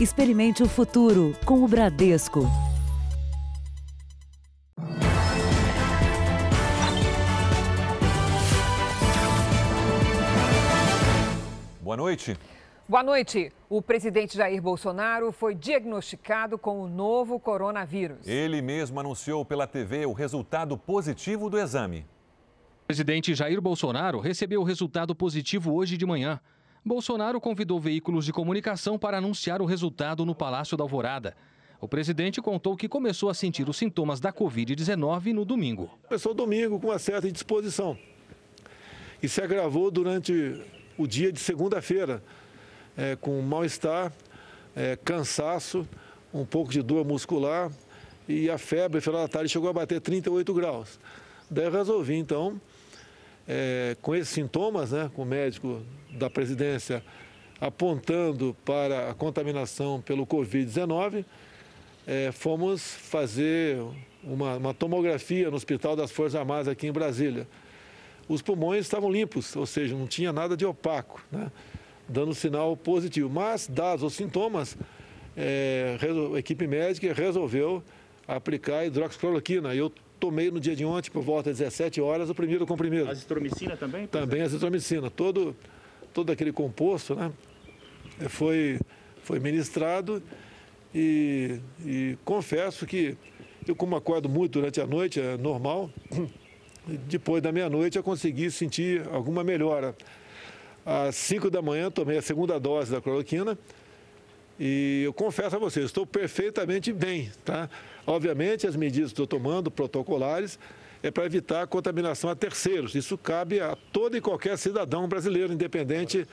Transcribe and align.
Experimente 0.00 0.62
o 0.62 0.68
futuro 0.68 1.34
com 1.44 1.64
o 1.64 1.66
Bradesco. 1.66 2.46
Boa 11.80 11.96
noite. 11.96 12.36
Boa 12.88 13.02
noite. 13.02 13.50
O 13.68 13.82
presidente 13.82 14.36
Jair 14.36 14.62
Bolsonaro 14.62 15.32
foi 15.32 15.56
diagnosticado 15.56 16.56
com 16.56 16.80
o 16.80 16.88
novo 16.88 17.40
coronavírus. 17.40 18.24
Ele 18.24 18.62
mesmo 18.62 19.00
anunciou 19.00 19.44
pela 19.44 19.66
TV 19.66 20.06
o 20.06 20.12
resultado 20.12 20.78
positivo 20.78 21.50
do 21.50 21.58
exame. 21.58 22.06
O 22.84 22.86
presidente 22.86 23.34
Jair 23.34 23.60
Bolsonaro 23.60 24.20
recebeu 24.20 24.60
o 24.60 24.64
resultado 24.64 25.12
positivo 25.12 25.74
hoje 25.74 25.96
de 25.96 26.06
manhã. 26.06 26.40
Bolsonaro 26.88 27.40
convidou 27.40 27.78
veículos 27.78 28.24
de 28.24 28.32
comunicação 28.32 28.98
para 28.98 29.18
anunciar 29.18 29.60
o 29.60 29.66
resultado 29.66 30.24
no 30.24 30.34
Palácio 30.34 30.76
da 30.76 30.82
Alvorada. 30.82 31.36
O 31.80 31.86
presidente 31.86 32.40
contou 32.40 32.76
que 32.76 32.88
começou 32.88 33.28
a 33.28 33.34
sentir 33.34 33.68
os 33.68 33.76
sintomas 33.76 34.18
da 34.18 34.32
Covid-19 34.32 35.32
no 35.32 35.44
domingo. 35.44 35.90
Começou 36.08 36.34
domingo 36.34 36.80
com 36.80 36.88
uma 36.88 36.98
certa 36.98 37.28
indisposição 37.28 37.96
e 39.22 39.28
se 39.28 39.40
agravou 39.40 39.90
durante 39.90 40.60
o 40.96 41.06
dia 41.06 41.30
de 41.30 41.38
segunda-feira, 41.38 42.22
é, 42.96 43.14
com 43.16 43.40
mal-estar, 43.42 44.12
é, 44.74 44.96
cansaço, 44.96 45.86
um 46.32 46.44
pouco 46.44 46.72
de 46.72 46.82
dor 46.82 47.04
muscular 47.04 47.70
e 48.28 48.50
a 48.50 48.58
febre, 48.58 49.00
final 49.00 49.22
da 49.22 49.28
tarde, 49.28 49.48
chegou 49.48 49.68
a 49.68 49.72
bater 49.72 50.00
38 50.00 50.52
graus. 50.54 50.98
Daí 51.50 51.66
eu 51.66 51.70
resolvi, 51.70 52.16
então, 52.16 52.60
é, 53.46 53.96
com 54.02 54.14
esses 54.14 54.30
sintomas, 54.30 54.92
né, 54.92 55.10
com 55.14 55.22
o 55.22 55.26
médico 55.26 55.82
da 56.10 56.30
presidência 56.30 57.02
apontando 57.60 58.56
para 58.64 59.10
a 59.10 59.14
contaminação 59.14 60.00
pelo 60.00 60.26
Covid-19, 60.26 61.24
é, 62.06 62.30
fomos 62.32 62.94
fazer 62.94 63.78
uma, 64.22 64.56
uma 64.56 64.74
tomografia 64.74 65.50
no 65.50 65.56
Hospital 65.56 65.96
das 65.96 66.10
Forças 66.10 66.36
Armadas 66.36 66.68
aqui 66.68 66.86
em 66.86 66.92
Brasília 66.92 67.46
os 68.28 68.42
pulmões 68.42 68.80
estavam 68.80 69.10
limpos, 69.10 69.56
ou 69.56 69.64
seja, 69.64 69.96
não 69.96 70.06
tinha 70.06 70.32
nada 70.32 70.56
de 70.56 70.66
opaco, 70.66 71.24
né? 71.32 71.50
dando 72.06 72.34
sinal 72.34 72.76
positivo. 72.76 73.28
Mas, 73.30 73.66
dados 73.66 74.04
os 74.04 74.12
sintomas, 74.12 74.76
é, 75.36 75.96
a 76.34 76.38
equipe 76.38 76.66
médica 76.66 77.12
resolveu 77.12 77.82
aplicar 78.26 78.84
hidroxicloroquina. 78.84 79.74
Eu 79.74 79.90
tomei 80.20 80.50
no 80.50 80.60
dia 80.60 80.76
de 80.76 80.84
ontem, 80.84 81.10
por 81.10 81.22
volta 81.22 81.48
das 81.50 81.58
17 81.58 82.00
horas, 82.02 82.28
o 82.28 82.34
primeiro 82.34 82.66
comprimido. 82.66 83.10
Azitromicina 83.10 83.76
também? 83.76 84.06
Também 84.06 84.42
azitromicina. 84.42 85.10
Todo, 85.10 85.56
todo 86.18 86.32
aquele 86.32 86.50
composto 86.52 87.14
né, 87.14 87.30
foi, 88.28 88.80
foi 89.22 89.38
ministrado 89.38 90.20
e, 90.92 91.60
e 91.86 92.18
confesso 92.24 92.84
que 92.84 93.16
eu, 93.64 93.76
como 93.76 93.94
acordo 93.94 94.28
muito 94.28 94.54
durante 94.54 94.80
a 94.80 94.86
noite, 94.86 95.20
é 95.20 95.36
normal, 95.36 95.88
depois 97.08 97.40
da 97.40 97.52
meia-noite 97.52 97.98
eu 97.98 98.02
consegui 98.02 98.50
sentir 98.50 99.06
alguma 99.12 99.44
melhora. 99.44 99.94
Às 100.84 101.14
5 101.14 101.50
da 101.50 101.62
manhã 101.62 101.88
tomei 101.88 102.18
a 102.18 102.22
segunda 102.22 102.58
dose 102.58 102.90
da 102.90 103.00
cloroquina 103.00 103.56
e 104.58 105.02
eu 105.04 105.12
confesso 105.12 105.54
a 105.54 105.58
vocês, 105.60 105.86
estou 105.86 106.04
perfeitamente 106.04 106.92
bem, 106.92 107.30
tá? 107.44 107.70
Obviamente 108.04 108.66
as 108.66 108.74
medidas 108.74 109.10
que 109.10 109.22
estou 109.22 109.26
tomando, 109.38 109.70
protocolares, 109.70 110.58
é 111.02 111.10
para 111.10 111.24
evitar 111.24 111.62
a 111.62 111.66
contaminação 111.66 112.30
a 112.30 112.34
terceiros. 112.36 112.94
Isso 112.94 113.16
cabe 113.16 113.60
a 113.60 113.76
todo 113.92 114.16
e 114.16 114.20
qualquer 114.20 114.56
cidadão 114.58 115.08
brasileiro, 115.08 115.52
independente 115.52 116.26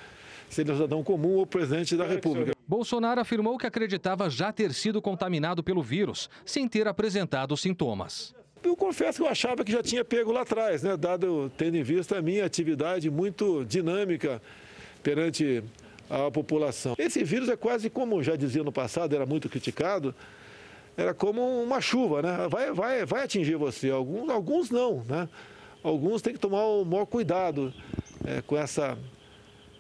se 0.50 0.62
ele 0.62 0.72
é 0.72 0.74
um 0.74 0.78
cidadão 0.78 1.04
comum 1.04 1.36
ou 1.36 1.46
presidente 1.46 1.96
da 1.96 2.06
República. 2.06 2.54
Bolsonaro 2.68 3.22
afirmou 3.22 3.58
que 3.58 3.68
acreditava 3.68 4.30
já 4.30 4.52
ter 4.52 4.74
sido 4.74 5.02
contaminado 5.02 5.64
pelo 5.64 5.82
vírus, 5.82 6.30
sem 6.46 6.68
ter 6.68 6.88
apresentado 6.88 7.56
sintomas. 7.56 8.34
Eu 8.64 8.76
confesso 8.76 9.20
que 9.20 9.24
eu 9.24 9.30
achava 9.30 9.64
que 9.64 9.72
já 9.72 9.84
tinha 9.84 10.04
pego 10.04 10.32
lá 10.32 10.42
atrás, 10.42 10.82
né? 10.82 10.98
dado 10.98 11.52
tendo 11.56 11.78
em 11.78 11.84
vista 11.84 12.18
a 12.18 12.22
minha 12.22 12.44
atividade 12.44 13.12
muito 13.12 13.64
dinâmica 13.66 14.42
perante 15.04 15.64
a 16.10 16.32
população. 16.32 16.96
Esse 16.98 17.24
vírus 17.24 17.48
é 17.50 17.56
quase 17.56 17.90
como 17.90 18.24
já 18.24 18.36
dizia 18.36 18.64
no 18.64 18.72
passado, 18.72 19.16
era 19.16 19.26
muito 19.26 19.48
criticado, 19.48 20.16
era 20.98 21.14
como 21.14 21.42
uma 21.62 21.82
chuva, 21.82 22.22
né? 22.22 22.48
Vai, 22.50 22.72
vai, 22.72 23.06
vai 23.06 23.24
atingir 23.24 23.56
você. 23.56 23.90
Alguns, 23.90 24.30
alguns 24.30 24.70
não, 24.70 25.04
né? 25.04 25.28
Alguns 25.84 26.22
têm 26.22 26.34
que 26.34 26.40
tomar 26.40 26.66
o 26.66 26.84
maior 26.84 27.06
cuidado 27.06 27.74
é, 28.26 28.42
com 28.42 28.58
essa 28.58 28.98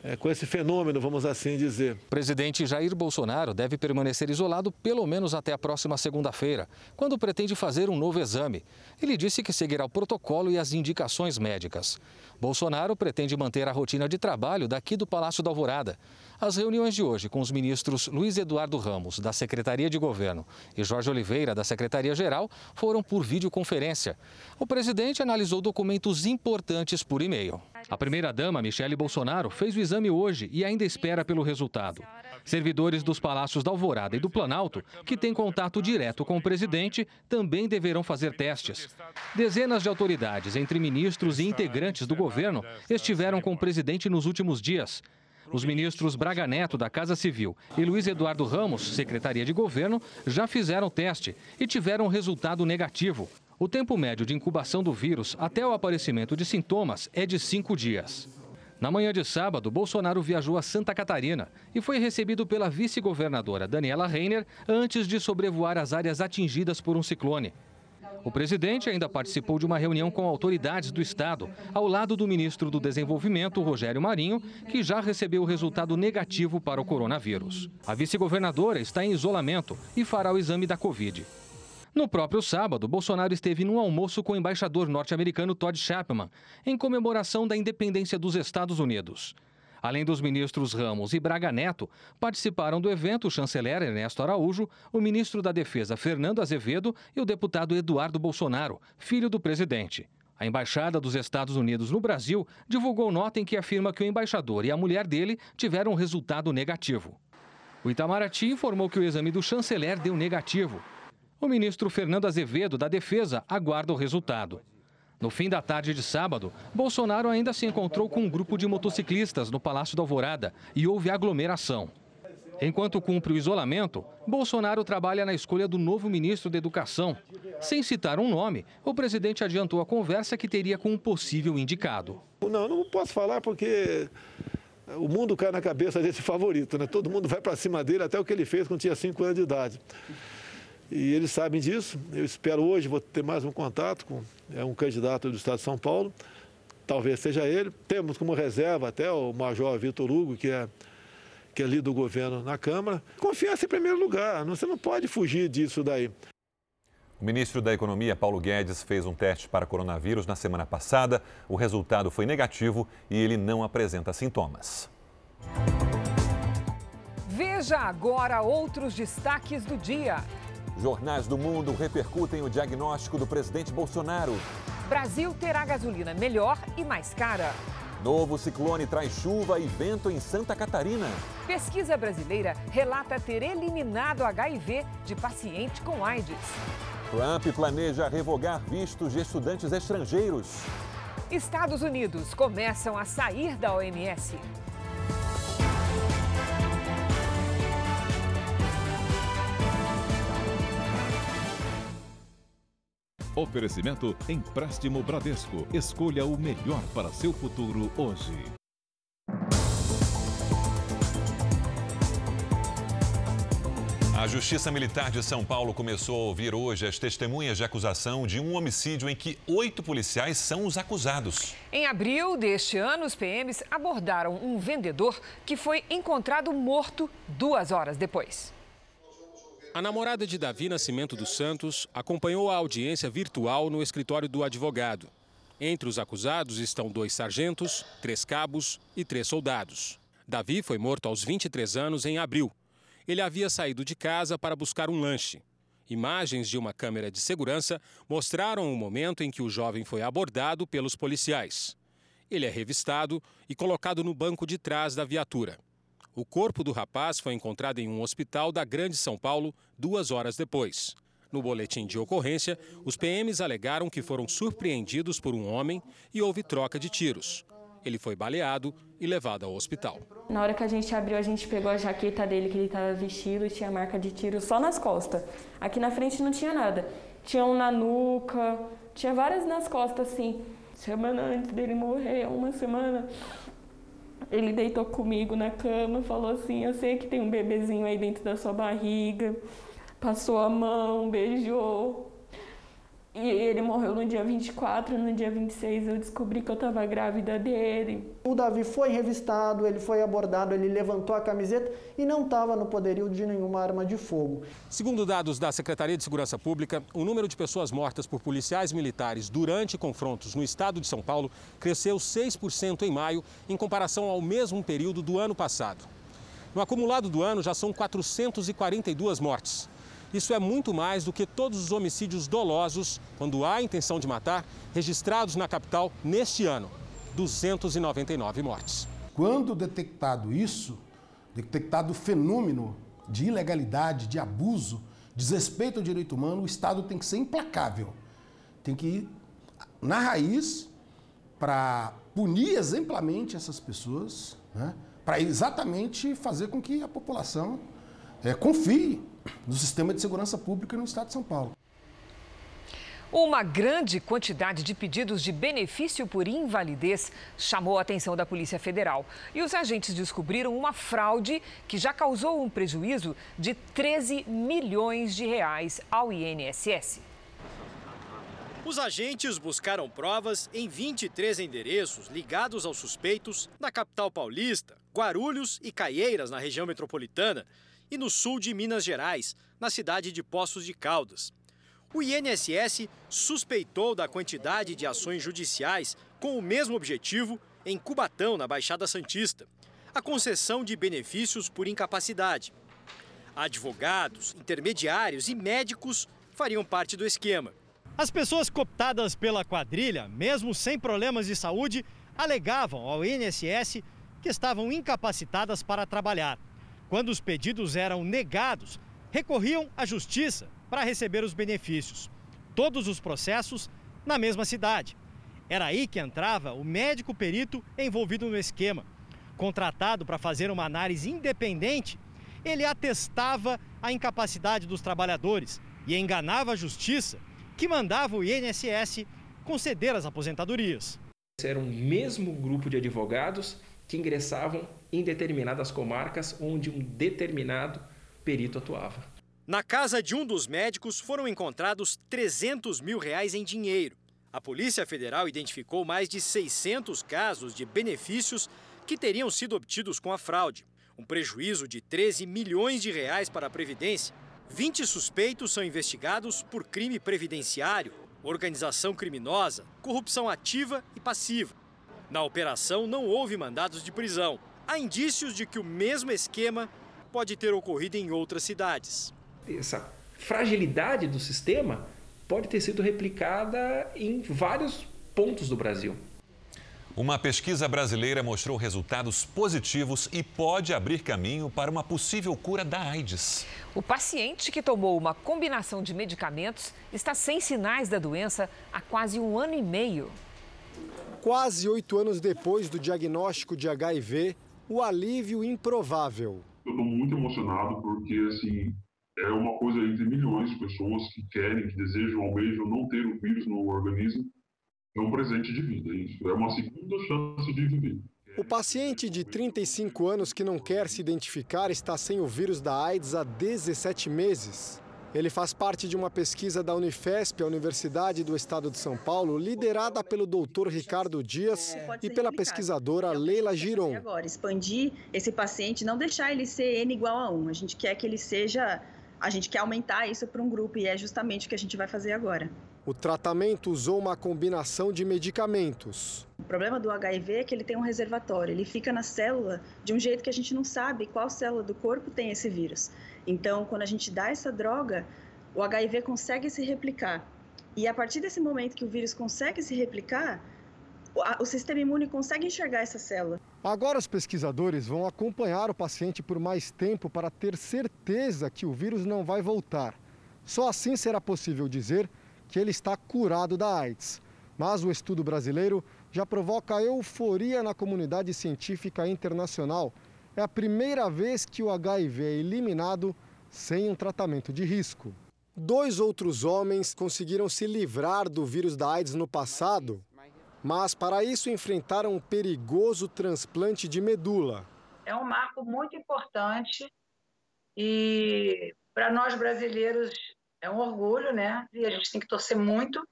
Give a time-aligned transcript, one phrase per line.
[0.06, 1.98] é, com esse fenômeno, vamos assim dizer.
[2.12, 7.90] Presidente Jair Bolsonaro deve permanecer isolado pelo menos até a próxima segunda-feira, quando pretende fazer
[7.90, 8.64] um novo exame.
[9.02, 12.00] Ele disse que seguirá o protocolo e as indicações médicas.
[12.40, 15.97] Bolsonaro pretende manter a rotina de trabalho daqui do Palácio da Alvorada.
[16.40, 20.84] As reuniões de hoje com os ministros Luiz Eduardo Ramos, da Secretaria de Governo, e
[20.84, 24.18] Jorge Oliveira, da Secretaria-Geral, foram por videoconferência.
[24.59, 27.62] O presidente analisou documentos importantes por e-mail.
[27.90, 32.02] A primeira-dama, Michele Bolsonaro, fez o exame hoje e ainda espera pelo resultado.
[32.44, 37.07] Servidores dos Palácios da Alvorada e do Planalto, que têm contato direto com o presidente,
[37.29, 38.90] também deverão fazer testes.
[39.35, 42.25] Dezenas de autoridades, entre ministros e integrantes do governo,
[42.90, 45.02] estiveram com o presidente nos últimos dias.
[45.52, 50.47] Os ministros Braga Neto, da Casa Civil, e Luiz Eduardo Ramos, Secretaria de Governo, já
[50.47, 53.30] fizeram teste e tiveram resultado negativo.
[53.58, 57.75] O tempo médio de incubação do vírus até o aparecimento de sintomas é de cinco
[57.75, 58.28] dias.
[58.81, 64.08] Na manhã de sábado, Bolsonaro viajou a Santa Catarina e foi recebido pela vice-governadora Daniela
[64.08, 67.53] Reiner antes de sobrevoar as áreas atingidas por um ciclone.
[68.25, 72.72] O presidente ainda participou de uma reunião com autoridades do Estado, ao lado do ministro
[72.72, 77.69] do Desenvolvimento, Rogério Marinho, que já recebeu o resultado negativo para o coronavírus.
[77.85, 81.24] A vice-governadora está em isolamento e fará o exame da Covid.
[81.94, 86.28] No próprio sábado, Bolsonaro esteve num almoço com o embaixador norte-americano Todd Chapman,
[86.66, 89.35] em comemoração da independência dos Estados Unidos.
[89.85, 91.88] Além dos ministros Ramos e Braga Neto,
[92.19, 97.25] participaram do evento o chanceler Ernesto Araújo, o ministro da Defesa Fernando Azevedo e o
[97.25, 100.09] deputado Eduardo Bolsonaro, filho do presidente.
[100.40, 104.66] A Embaixada dos Estados Unidos no Brasil divulgou nota em que afirma que o embaixador
[104.66, 107.16] e a mulher dele tiveram resultado negativo.
[107.84, 110.81] O Itamaraty informou que o exame do chanceler deu negativo.
[111.40, 114.61] O ministro Fernando Azevedo, da Defesa, aguarda o resultado.
[115.20, 119.50] No fim da tarde de sábado, Bolsonaro ainda se encontrou com um grupo de motociclistas
[119.50, 121.90] no Palácio da Alvorada e houve aglomeração.
[122.62, 127.17] Enquanto cumpre o isolamento, Bolsonaro trabalha na escolha do novo ministro da Educação.
[127.59, 132.22] Sem citar um nome, o presidente adiantou a conversa que teria com um possível indicado.
[132.41, 134.09] Não, não posso falar porque
[134.97, 136.88] o mundo cai na cabeça desse favorito, né?
[136.88, 139.35] Todo mundo vai para cima dele, até o que ele fez quando tinha 5 anos
[139.35, 139.79] de idade.
[140.91, 141.99] E eles sabem disso.
[142.14, 144.22] Eu espero hoje, vou ter mais um contato com
[144.53, 146.14] é um candidato do Estado de São Paulo,
[146.85, 147.72] talvez seja ele.
[147.87, 150.67] Temos como reserva até o Major Vitor Hugo, que é,
[151.53, 153.02] que é ali do governo na Câmara.
[153.20, 156.11] Confiança em primeiro lugar, você não pode fugir disso daí.
[157.20, 161.23] O ministro da Economia, Paulo Guedes, fez um teste para coronavírus na semana passada.
[161.47, 164.90] O resultado foi negativo e ele não apresenta sintomas.
[167.29, 170.17] Veja agora outros destaques do dia.
[170.78, 174.38] Jornais do mundo repercutem o diagnóstico do presidente Bolsonaro.
[174.90, 177.54] Brasil terá gasolina melhor e mais cara.
[178.04, 181.08] Novo ciclone traz chuva e vento em Santa Catarina.
[181.48, 186.38] Pesquisa brasileira relata ter eliminado HIV de paciente com AIDS.
[187.10, 190.62] Trump planeja revogar vistos de estudantes estrangeiros.
[191.32, 194.38] Estados Unidos começam a sair da OMS.
[203.35, 205.67] Oferecimento Empréstimo Bradesco.
[205.73, 208.34] Escolha o melhor para seu futuro hoje.
[214.17, 218.40] A Justiça Militar de São Paulo começou a ouvir hoje as testemunhas de acusação de
[218.40, 221.53] um homicídio em que oito policiais são os acusados.
[221.73, 227.97] Em abril deste ano, os PMs abordaram um vendedor que foi encontrado morto duas horas
[227.97, 228.54] depois.
[229.76, 235.10] A namorada de Davi Nascimento dos Santos acompanhou a audiência virtual no escritório do advogado.
[235.60, 240.00] Entre os acusados estão dois sargentos, três cabos e três soldados.
[240.26, 242.50] Davi foi morto aos 23 anos em abril.
[243.06, 245.42] Ele havia saído de casa para buscar um lanche.
[245.90, 250.66] Imagens de uma câmera de segurança mostraram o momento em que o jovem foi abordado
[250.66, 251.76] pelos policiais.
[252.32, 255.60] Ele é revistado e colocado no banco de trás da viatura.
[256.15, 260.38] O corpo do rapaz foi encontrado em um hospital da Grande São Paulo duas horas
[260.38, 260.96] depois.
[261.29, 266.41] No boletim de ocorrência, os PMs alegaram que foram surpreendidos por um homem e houve
[266.41, 267.44] troca de tiros.
[267.84, 270.00] Ele foi baleado e levado ao hospital.
[270.29, 272.94] Na hora que a gente abriu, a gente pegou a jaqueta dele que ele estava
[272.94, 275.22] vestido e tinha marca de tiro só nas costas.
[275.60, 276.88] Aqui na frente não tinha nada.
[277.25, 278.58] Tinha um na nuca,
[278.94, 280.46] tinha várias nas costas assim.
[280.75, 283.08] Semana antes dele morrer, uma semana,
[284.32, 288.24] ele deitou comigo na cama, falou assim: Eu sei que tem um bebezinho aí dentro
[288.24, 289.36] da sua barriga.
[290.00, 292.14] Passou a mão, beijou.
[293.17, 297.39] E ele morreu no dia 24, no dia 26 eu descobri que eu estava grávida
[297.39, 298.13] dele.
[298.25, 302.65] O Davi foi revistado, ele foi abordado, ele levantou a camiseta e não estava no
[302.65, 304.41] poderio de nenhuma arma de fogo.
[304.70, 309.29] Segundo dados da Secretaria de Segurança Pública, o número de pessoas mortas por policiais militares
[309.29, 314.62] durante confrontos no estado de São Paulo cresceu 6% em maio em comparação ao mesmo
[314.62, 315.86] período do ano passado.
[316.53, 319.70] No acumulado do ano já são 442 mortes.
[320.15, 324.46] Isso é muito mais do que todos os homicídios dolosos, quando há intenção de matar,
[324.74, 326.72] registrados na capital neste ano.
[327.17, 328.88] 299 mortes.
[329.13, 330.77] Quando detectado isso,
[331.34, 332.77] detectado o fenômeno
[333.10, 334.82] de ilegalidade, de abuso,
[335.13, 337.94] desrespeito ao direito humano, o Estado tem que ser implacável.
[338.63, 339.10] Tem que ir
[339.82, 340.70] na raiz
[341.38, 344.74] para punir exemplarmente essas pessoas, né?
[345.03, 347.60] para exatamente fazer com que a população
[348.24, 349.03] é, confie
[349.48, 351.56] no sistema de segurança pública no estado de São Paulo.
[353.12, 359.06] Uma grande quantidade de pedidos de benefício por invalidez chamou a atenção da Polícia Federal.
[359.34, 365.25] E os agentes descobriram uma fraude que já causou um prejuízo de 13 milhões de
[365.25, 367.00] reais ao INSS.
[368.65, 375.72] Os agentes buscaram provas em 23 endereços ligados aos suspeitos na capital paulista, Guarulhos e
[375.72, 377.46] Caieiras, na região metropolitana,
[377.89, 381.34] e no sul de Minas Gerais, na cidade de Poços de Caldas.
[381.94, 388.48] O INSS suspeitou da quantidade de ações judiciais com o mesmo objetivo em Cubatão, na
[388.48, 389.48] Baixada Santista,
[389.94, 392.54] a concessão de benefícios por incapacidade.
[393.36, 397.54] Advogados, intermediários e médicos fariam parte do esquema.
[397.98, 401.86] As pessoas cooptadas pela quadrilha, mesmo sem problemas de saúde,
[402.18, 403.82] alegavam ao INSS
[404.22, 406.38] que estavam incapacitadas para trabalhar.
[406.89, 408.80] Quando os pedidos eram negados,
[409.12, 412.10] recorriam à justiça para receber os benefícios.
[412.54, 413.70] Todos os processos
[414.06, 414.96] na mesma cidade.
[415.50, 418.86] Era aí que entrava o médico perito envolvido no esquema.
[419.38, 422.00] Contratado para fazer uma análise independente,
[422.44, 427.18] ele atestava a incapacidade dos trabalhadores e enganava a justiça,
[427.58, 429.06] que mandava o INSS
[429.44, 431.00] conceder as aposentadorias.
[431.44, 437.80] Era um mesmo grupo de advogados que ingressavam em determinadas comarcas onde um determinado
[438.24, 439.04] perito atuava.
[439.46, 443.96] Na casa de um dos médicos foram encontrados 300 mil reais em dinheiro.
[444.34, 448.50] A Polícia Federal identificou mais de 600 casos de benefícios
[448.86, 450.65] que teriam sido obtidos com a fraude.
[450.98, 454.15] um prejuízo de 13 milhões de reais para a Previdência.
[454.50, 461.54] 20 suspeitos são investigados por crime previdenciário, organização criminosa, corrupção ativa e passiva.
[462.09, 464.39] Na operação não houve mandados de prisão.
[464.67, 466.69] Há indícios de que o mesmo esquema
[467.12, 469.13] pode ter ocorrido em outras cidades.
[469.47, 471.88] Essa fragilidade do sistema
[472.27, 475.95] pode ter sido replicada em vários pontos do Brasil.
[476.95, 482.79] Uma pesquisa brasileira mostrou resultados positivos e pode abrir caminho para uma possível cura da
[482.79, 483.45] AIDS.
[483.74, 489.19] O paciente que tomou uma combinação de medicamentos está sem sinais da doença há quase
[489.19, 490.09] um ano e meio.
[491.22, 494.36] Quase oito anos depois do diagnóstico de HIV,
[494.70, 496.41] o alívio improvável.
[496.65, 498.74] Eu estou muito emocionado porque, assim,
[499.17, 503.20] é uma coisa entre milhões de pessoas que querem, que desejam, almejam não ter o
[503.20, 504.25] vírus no organismo
[504.98, 505.94] é um presente de vida.
[505.94, 508.00] Isso é uma segunda chance de viver.
[508.38, 512.86] O paciente de 35 anos que não quer se identificar está sem o vírus da
[512.86, 514.82] AIDS há 17 meses.
[515.15, 519.38] Ele faz parte de uma pesquisa da Unifesp, a Universidade do Estado de São Paulo,
[519.38, 523.95] liderada pelo doutor Ricardo Dias é, e pela pesquisadora Leila Giron.
[523.95, 527.48] Agora, expandir esse paciente, não deixar ele ser N igual a 1.
[527.48, 528.81] A gente quer que ele seja.
[529.17, 531.77] A gente quer aumentar isso para um grupo e é justamente o que a gente
[531.77, 532.51] vai fazer agora.
[532.86, 536.27] O tratamento usou uma combinação de medicamentos.
[536.38, 539.91] O problema do HIV é que ele tem um reservatório, ele fica na célula de
[539.93, 542.91] um jeito que a gente não sabe qual célula do corpo tem esse vírus.
[543.25, 545.05] Então, quando a gente dá essa droga,
[545.53, 547.25] o HIV consegue se replicar.
[547.75, 550.41] E a partir desse momento que o vírus consegue se replicar,
[551.39, 553.39] o sistema imune consegue enxergar essa célula.
[553.63, 558.74] Agora, os pesquisadores vão acompanhar o paciente por mais tempo para ter certeza que o
[558.74, 559.96] vírus não vai voltar.
[560.46, 562.10] Só assim será possível dizer
[562.48, 564.22] que ele está curado da AIDS.
[564.58, 569.94] Mas o estudo brasileiro já provoca euforia na comunidade científica internacional.
[570.38, 573.15] É a primeira vez que o HIV é eliminado
[573.50, 575.15] sem um tratamento de risco.
[575.56, 580.04] Dois outros homens conseguiram se livrar do vírus da AIDS no passado,
[580.62, 584.68] mas para isso enfrentaram um perigoso transplante de medula.
[585.06, 586.92] É um marco muito importante
[587.77, 590.13] e para nós brasileiros
[590.60, 591.65] é um orgulho, né?
[591.72, 593.08] E a gente tem que torcer muito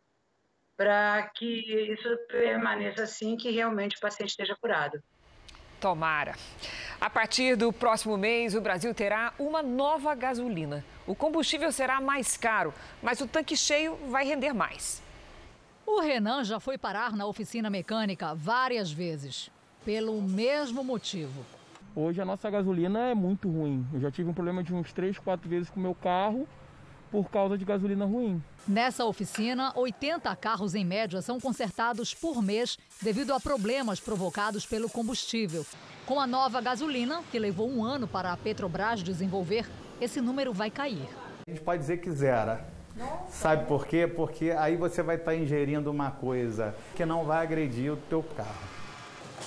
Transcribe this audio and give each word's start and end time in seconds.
para 0.75 1.29
que 1.35 1.93
isso 1.93 2.17
permaneça 2.27 3.03
assim, 3.03 3.37
que 3.37 3.49
realmente 3.49 3.95
o 3.95 4.01
paciente 4.01 4.31
esteja 4.31 4.57
curado. 4.59 5.01
Tomara. 5.83 6.35
A 7.01 7.09
partir 7.09 7.57
do 7.57 7.73
próximo 7.73 8.15
mês, 8.15 8.55
o 8.55 8.61
Brasil 8.61 8.93
terá 8.93 9.33
uma 9.37 9.61
nova 9.61 10.15
gasolina. 10.15 10.81
O 11.05 11.13
combustível 11.13 11.73
será 11.73 11.99
mais 11.99 12.37
caro, 12.37 12.73
mas 13.01 13.19
o 13.19 13.27
tanque 13.27 13.57
cheio 13.57 13.97
vai 14.09 14.23
render 14.25 14.53
mais. 14.53 15.03
O 15.85 15.99
Renan 15.99 16.45
já 16.45 16.57
foi 16.57 16.77
parar 16.77 17.11
na 17.17 17.25
oficina 17.25 17.69
mecânica 17.69 18.33
várias 18.33 18.89
vezes, 18.89 19.51
pelo 19.83 20.21
mesmo 20.21 20.85
motivo. 20.85 21.45
Hoje 21.93 22.21
a 22.21 22.25
nossa 22.25 22.49
gasolina 22.49 23.09
é 23.09 23.13
muito 23.13 23.49
ruim. 23.49 23.85
Eu 23.93 23.99
já 23.99 24.09
tive 24.09 24.29
um 24.29 24.33
problema 24.33 24.63
de 24.63 24.73
uns 24.73 24.93
3, 24.93 25.19
4 25.19 25.49
vezes 25.49 25.69
com 25.69 25.81
o 25.81 25.83
meu 25.83 25.93
carro 25.93 26.47
por 27.13 27.29
causa 27.29 27.55
de 27.55 27.63
gasolina 27.63 28.05
ruim. 28.05 28.41
Nessa 28.67 29.05
oficina, 29.05 29.71
80 29.75 30.35
carros 30.35 30.73
em 30.73 30.83
média 30.83 31.21
são 31.21 31.39
consertados 31.39 32.11
por 32.11 32.41
mês 32.41 32.75
devido 32.99 33.33
a 33.33 33.39
problemas 33.39 33.99
provocados 33.99 34.65
pelo 34.65 34.89
combustível. 34.89 35.63
Com 36.07 36.19
a 36.19 36.25
nova 36.25 36.59
gasolina, 36.59 37.21
que 37.31 37.37
levou 37.37 37.69
um 37.69 37.83
ano 37.83 38.07
para 38.07 38.33
a 38.33 38.37
Petrobras 38.37 39.03
desenvolver, 39.03 39.69
esse 40.01 40.19
número 40.19 40.51
vai 40.51 40.71
cair. 40.71 41.07
A 41.47 41.51
gente 41.51 41.61
pode 41.61 41.81
dizer 41.81 41.97
que 41.97 42.09
zera. 42.09 42.67
Nossa. 42.97 43.31
Sabe 43.31 43.67
por 43.67 43.85
quê? 43.85 44.07
Porque 44.07 44.49
aí 44.49 44.75
você 44.75 45.03
vai 45.03 45.17
estar 45.17 45.35
ingerindo 45.35 45.91
uma 45.91 46.09
coisa 46.09 46.73
que 46.95 47.05
não 47.05 47.25
vai 47.25 47.43
agredir 47.43 47.93
o 47.93 47.97
teu 47.97 48.23
carro. 48.23 48.73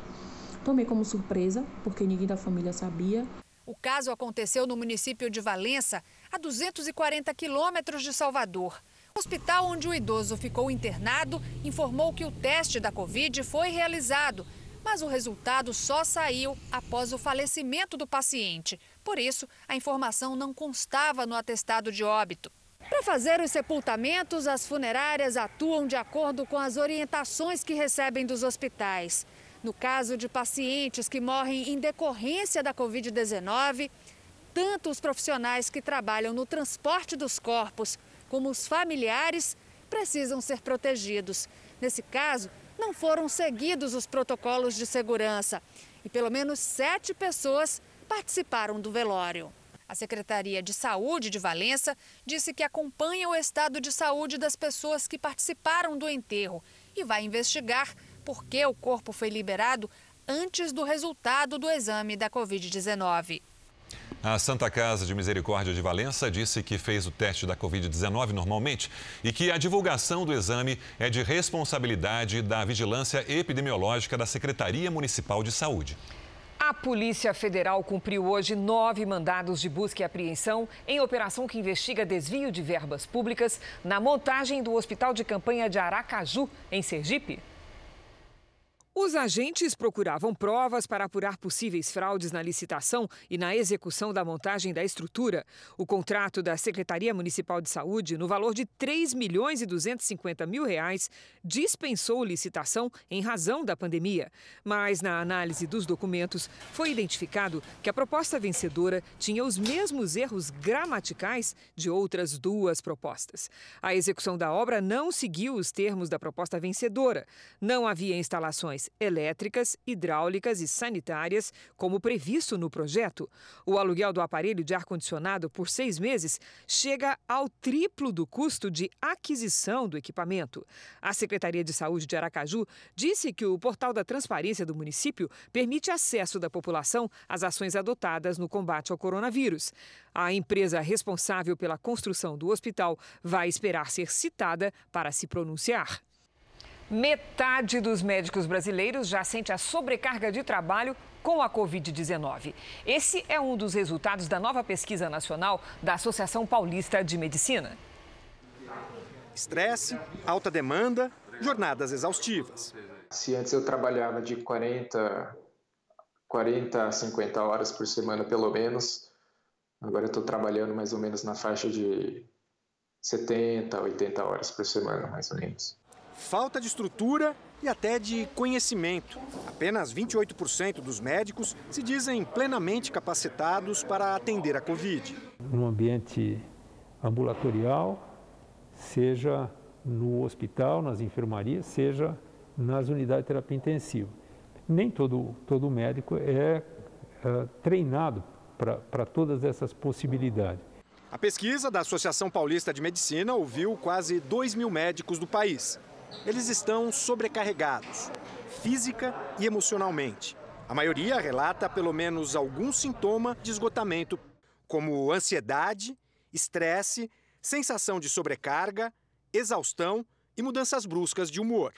Tomei 0.64 0.86
como 0.86 1.04
surpresa, 1.04 1.64
porque 1.84 2.04
ninguém 2.04 2.26
da 2.26 2.36
família 2.36 2.72
sabia. 2.72 3.26
O 3.66 3.76
caso 3.76 4.10
aconteceu 4.10 4.66
no 4.66 4.76
município 4.76 5.30
de 5.30 5.42
Valença, 5.42 6.02
a 6.32 6.38
240 6.38 7.34
quilômetros 7.34 8.02
de 8.02 8.14
Salvador. 8.14 8.82
O 9.14 9.18
hospital 9.18 9.66
onde 9.66 9.86
o 9.86 9.94
idoso 9.94 10.36
ficou 10.38 10.70
internado 10.70 11.42
informou 11.62 12.14
que 12.14 12.24
o 12.24 12.32
teste 12.32 12.80
da 12.80 12.90
Covid 12.90 13.42
foi 13.42 13.68
realizado, 13.68 14.46
mas 14.82 15.02
o 15.02 15.06
resultado 15.06 15.74
só 15.74 16.02
saiu 16.02 16.56
após 16.72 17.12
o 17.12 17.18
falecimento 17.18 17.94
do 17.96 18.06
paciente. 18.06 18.80
Por 19.04 19.18
isso, 19.18 19.46
a 19.66 19.76
informação 19.76 20.34
não 20.34 20.54
constava 20.54 21.26
no 21.26 21.34
atestado 21.34 21.92
de 21.92 22.02
óbito. 22.02 22.50
Para 22.98 23.04
fazer 23.04 23.40
os 23.40 23.52
sepultamentos, 23.52 24.48
as 24.48 24.66
funerárias 24.66 25.36
atuam 25.36 25.86
de 25.86 25.94
acordo 25.94 26.44
com 26.44 26.58
as 26.58 26.76
orientações 26.76 27.62
que 27.62 27.72
recebem 27.72 28.26
dos 28.26 28.42
hospitais. 28.42 29.24
No 29.62 29.72
caso 29.72 30.16
de 30.16 30.28
pacientes 30.28 31.08
que 31.08 31.20
morrem 31.20 31.68
em 31.68 31.78
decorrência 31.78 32.60
da 32.60 32.74
Covid-19, 32.74 33.88
tanto 34.52 34.90
os 34.90 34.98
profissionais 34.98 35.70
que 35.70 35.80
trabalham 35.80 36.32
no 36.32 36.44
transporte 36.44 37.14
dos 37.14 37.38
corpos 37.38 37.96
como 38.28 38.50
os 38.50 38.66
familiares 38.66 39.56
precisam 39.88 40.40
ser 40.40 40.60
protegidos. 40.60 41.48
Nesse 41.80 42.02
caso, 42.02 42.50
não 42.76 42.92
foram 42.92 43.28
seguidos 43.28 43.94
os 43.94 44.08
protocolos 44.08 44.74
de 44.74 44.84
segurança 44.84 45.62
e 46.04 46.08
pelo 46.08 46.32
menos 46.32 46.58
sete 46.58 47.14
pessoas 47.14 47.80
participaram 48.08 48.80
do 48.80 48.90
velório. 48.90 49.52
A 49.88 49.94
Secretaria 49.94 50.62
de 50.62 50.74
Saúde 50.74 51.30
de 51.30 51.38
Valença 51.38 51.96
disse 52.26 52.52
que 52.52 52.62
acompanha 52.62 53.26
o 53.26 53.34
estado 53.34 53.80
de 53.80 53.90
saúde 53.90 54.36
das 54.36 54.54
pessoas 54.54 55.08
que 55.08 55.18
participaram 55.18 55.96
do 55.96 56.06
enterro 56.06 56.62
e 56.94 57.02
vai 57.04 57.24
investigar 57.24 57.94
por 58.22 58.44
que 58.44 58.66
o 58.66 58.74
corpo 58.74 59.12
foi 59.12 59.30
liberado 59.30 59.90
antes 60.28 60.74
do 60.74 60.84
resultado 60.84 61.58
do 61.58 61.70
exame 61.70 62.18
da 62.18 62.28
Covid-19. 62.28 63.40
A 64.22 64.38
Santa 64.38 64.70
Casa 64.70 65.06
de 65.06 65.14
Misericórdia 65.14 65.72
de 65.72 65.80
Valença 65.80 66.30
disse 66.30 66.62
que 66.62 66.76
fez 66.76 67.06
o 67.06 67.10
teste 67.10 67.46
da 67.46 67.56
Covid-19 67.56 68.32
normalmente 68.32 68.90
e 69.24 69.32
que 69.32 69.50
a 69.50 69.56
divulgação 69.56 70.26
do 70.26 70.34
exame 70.34 70.78
é 70.98 71.08
de 71.08 71.22
responsabilidade 71.22 72.42
da 72.42 72.62
Vigilância 72.62 73.24
Epidemiológica 73.26 74.18
da 74.18 74.26
Secretaria 74.26 74.90
Municipal 74.90 75.42
de 75.42 75.50
Saúde. 75.50 75.96
A 76.58 76.74
Polícia 76.74 77.32
Federal 77.32 77.84
cumpriu 77.84 78.26
hoje 78.26 78.56
nove 78.56 79.06
mandados 79.06 79.60
de 79.60 79.68
busca 79.68 80.02
e 80.02 80.04
apreensão 80.04 80.68
em 80.88 81.00
operação 81.00 81.46
que 81.46 81.58
investiga 81.58 82.04
desvio 82.04 82.50
de 82.50 82.60
verbas 82.60 83.06
públicas 83.06 83.60
na 83.84 84.00
montagem 84.00 84.60
do 84.60 84.74
Hospital 84.74 85.14
de 85.14 85.22
Campanha 85.22 85.70
de 85.70 85.78
Aracaju, 85.78 86.50
em 86.70 86.82
Sergipe. 86.82 87.38
Os 89.00 89.14
agentes 89.14 89.76
procuravam 89.76 90.34
provas 90.34 90.84
para 90.84 91.04
apurar 91.04 91.36
possíveis 91.38 91.88
fraudes 91.88 92.32
na 92.32 92.42
licitação 92.42 93.08
e 93.30 93.38
na 93.38 93.54
execução 93.54 94.12
da 94.12 94.24
montagem 94.24 94.74
da 94.74 94.82
estrutura. 94.82 95.46
O 95.78 95.86
contrato 95.86 96.42
da 96.42 96.56
Secretaria 96.56 97.14
Municipal 97.14 97.60
de 97.60 97.70
Saúde, 97.70 98.18
no 98.18 98.26
valor 98.26 98.52
de 98.52 98.66
3 98.66 99.14
milhões 99.14 99.62
e 99.62 99.66
250 99.66 100.44
mil 100.46 100.64
reais, 100.64 101.08
dispensou 101.44 102.24
licitação 102.24 102.90
em 103.08 103.22
razão 103.22 103.64
da 103.64 103.76
pandemia. 103.76 104.32
Mas 104.64 105.00
na 105.00 105.20
análise 105.20 105.64
dos 105.64 105.86
documentos 105.86 106.50
foi 106.72 106.90
identificado 106.90 107.62
que 107.80 107.88
a 107.88 107.94
proposta 107.94 108.40
vencedora 108.40 109.00
tinha 109.16 109.44
os 109.44 109.56
mesmos 109.56 110.16
erros 110.16 110.50
gramaticais 110.50 111.54
de 111.76 111.88
outras 111.88 112.36
duas 112.36 112.80
propostas. 112.80 113.48
A 113.80 113.94
execução 113.94 114.36
da 114.36 114.52
obra 114.52 114.80
não 114.80 115.12
seguiu 115.12 115.54
os 115.54 115.70
termos 115.70 116.08
da 116.08 116.18
proposta 116.18 116.58
vencedora. 116.58 117.24
Não 117.60 117.86
havia 117.86 118.18
instalações 118.18 118.87
elétricas, 118.98 119.76
hidráulicas 119.86 120.60
e 120.60 120.68
sanitárias, 120.68 121.52
como 121.76 122.00
previsto 122.00 122.56
no 122.56 122.70
projeto. 122.70 123.30
O 123.64 123.78
aluguel 123.78 124.12
do 124.12 124.20
aparelho 124.20 124.64
de 124.64 124.74
ar-condicionado 124.74 125.48
por 125.50 125.68
seis 125.68 125.98
meses 125.98 126.40
chega 126.66 127.18
ao 127.28 127.48
triplo 127.48 128.12
do 128.12 128.26
custo 128.26 128.70
de 128.70 128.90
aquisição 129.00 129.88
do 129.88 129.96
equipamento. 129.96 130.66
A 131.00 131.12
Secretaria 131.12 131.64
de 131.64 131.72
Saúde 131.72 132.06
de 132.06 132.16
Aracaju 132.16 132.66
disse 132.94 133.32
que 133.32 133.46
o 133.46 133.58
portal 133.58 133.92
da 133.92 134.04
transparência 134.04 134.64
do 134.64 134.74
município 134.74 135.30
permite 135.52 135.90
acesso 135.90 136.38
da 136.38 136.50
população 136.50 137.10
às 137.28 137.42
ações 137.42 137.76
adotadas 137.76 138.38
no 138.38 138.48
combate 138.48 138.92
ao 138.92 138.98
coronavírus. 138.98 139.72
A 140.14 140.32
empresa 140.32 140.80
responsável 140.80 141.56
pela 141.56 141.78
construção 141.78 142.36
do 142.36 142.48
hospital 142.48 142.98
vai 143.22 143.48
esperar 143.48 143.90
ser 143.90 144.10
citada 144.10 144.72
para 144.90 145.12
se 145.12 145.26
pronunciar. 145.26 146.02
Metade 146.90 147.80
dos 147.80 148.00
médicos 148.00 148.46
brasileiros 148.46 149.08
já 149.08 149.22
sente 149.22 149.52
a 149.52 149.58
sobrecarga 149.58 150.32
de 150.32 150.42
trabalho 150.42 150.96
com 151.22 151.42
a 151.42 151.50
Covid-19. 151.50 152.54
Esse 152.86 153.22
é 153.28 153.38
um 153.38 153.58
dos 153.58 153.74
resultados 153.74 154.26
da 154.26 154.40
nova 154.40 154.64
pesquisa 154.64 155.10
nacional 155.10 155.60
da 155.82 155.94
Associação 155.94 156.46
Paulista 156.46 157.04
de 157.04 157.18
Medicina. 157.18 157.76
Estresse, 159.34 160.00
alta 160.24 160.50
demanda, 160.50 161.12
jornadas 161.42 161.92
exaustivas. 161.92 162.74
Se 163.10 163.36
antes 163.36 163.52
eu 163.52 163.62
trabalhava 163.66 164.22
de 164.22 164.36
40, 164.36 165.36
40 166.26 166.86
a 166.86 166.90
50 166.90 167.42
horas 167.42 167.70
por 167.70 167.86
semana, 167.86 168.24
pelo 168.24 168.50
menos, 168.50 169.12
agora 169.78 170.04
eu 170.06 170.08
estou 170.08 170.22
trabalhando 170.22 170.74
mais 170.74 170.94
ou 170.94 170.98
menos 170.98 171.22
na 171.22 171.34
faixa 171.34 171.68
de 171.68 172.24
70, 173.02 173.78
80 173.78 174.24
horas 174.24 174.50
por 174.50 174.64
semana, 174.64 175.06
mais 175.08 175.30
ou 175.30 175.36
menos 175.36 175.76
falta 176.18 176.60
de 176.60 176.66
estrutura 176.66 177.34
e 177.62 177.68
até 177.68 177.98
de 177.98 178.26
conhecimento. 178.34 179.18
Apenas 179.46 179.94
28% 179.94 180.80
dos 180.80 181.00
médicos 181.00 181.56
se 181.70 181.82
dizem 181.82 182.24
plenamente 182.24 182.92
capacitados 182.92 183.82
para 183.82 184.14
atender 184.14 184.56
a 184.56 184.60
Covid. 184.60 185.16
No 185.40 185.66
ambiente 185.66 186.40
ambulatorial, 187.02 188.16
seja 188.74 189.50
no 189.84 190.22
hospital, 190.22 190.82
nas 190.82 191.00
enfermarias, 191.00 191.64
seja 191.66 192.18
nas 192.56 192.88
unidades 192.88 193.24
de 193.24 193.28
terapia 193.28 193.56
intensiva. 193.56 194.08
Nem 194.68 194.90
todo, 194.90 195.34
todo 195.46 195.70
médico 195.70 196.16
é, 196.16 196.62
é 197.24 197.46
treinado 197.62 198.22
para 198.58 199.06
todas 199.06 199.44
essas 199.44 199.72
possibilidades. 199.72 200.60
A 201.10 201.16
pesquisa 201.16 201.70
da 201.70 201.80
Associação 201.80 202.28
Paulista 202.28 202.74
de 202.74 202.82
Medicina 202.82 203.34
ouviu 203.34 203.76
quase 203.76 204.20
2 204.20 204.54
mil 204.54 204.68
médicos 204.68 205.18
do 205.18 205.26
país. 205.26 205.80
Eles 206.24 206.48
estão 206.48 206.90
sobrecarregados, 206.92 208.10
física 208.62 209.14
e 209.38 209.46
emocionalmente. 209.46 210.36
A 210.68 210.74
maioria 210.74 211.18
relata 211.18 211.68
pelo 211.68 211.92
menos 211.92 212.36
algum 212.36 212.72
sintoma 212.72 213.36
de 213.42 213.50
esgotamento, 213.50 214.18
como 214.66 215.10
ansiedade, 215.12 215.96
estresse, 216.32 217.10
sensação 217.40 217.98
de 217.98 218.08
sobrecarga, 218.08 218.92
exaustão 219.32 220.04
e 220.36 220.42
mudanças 220.42 220.84
bruscas 220.84 221.30
de 221.30 221.40
humor. 221.40 221.72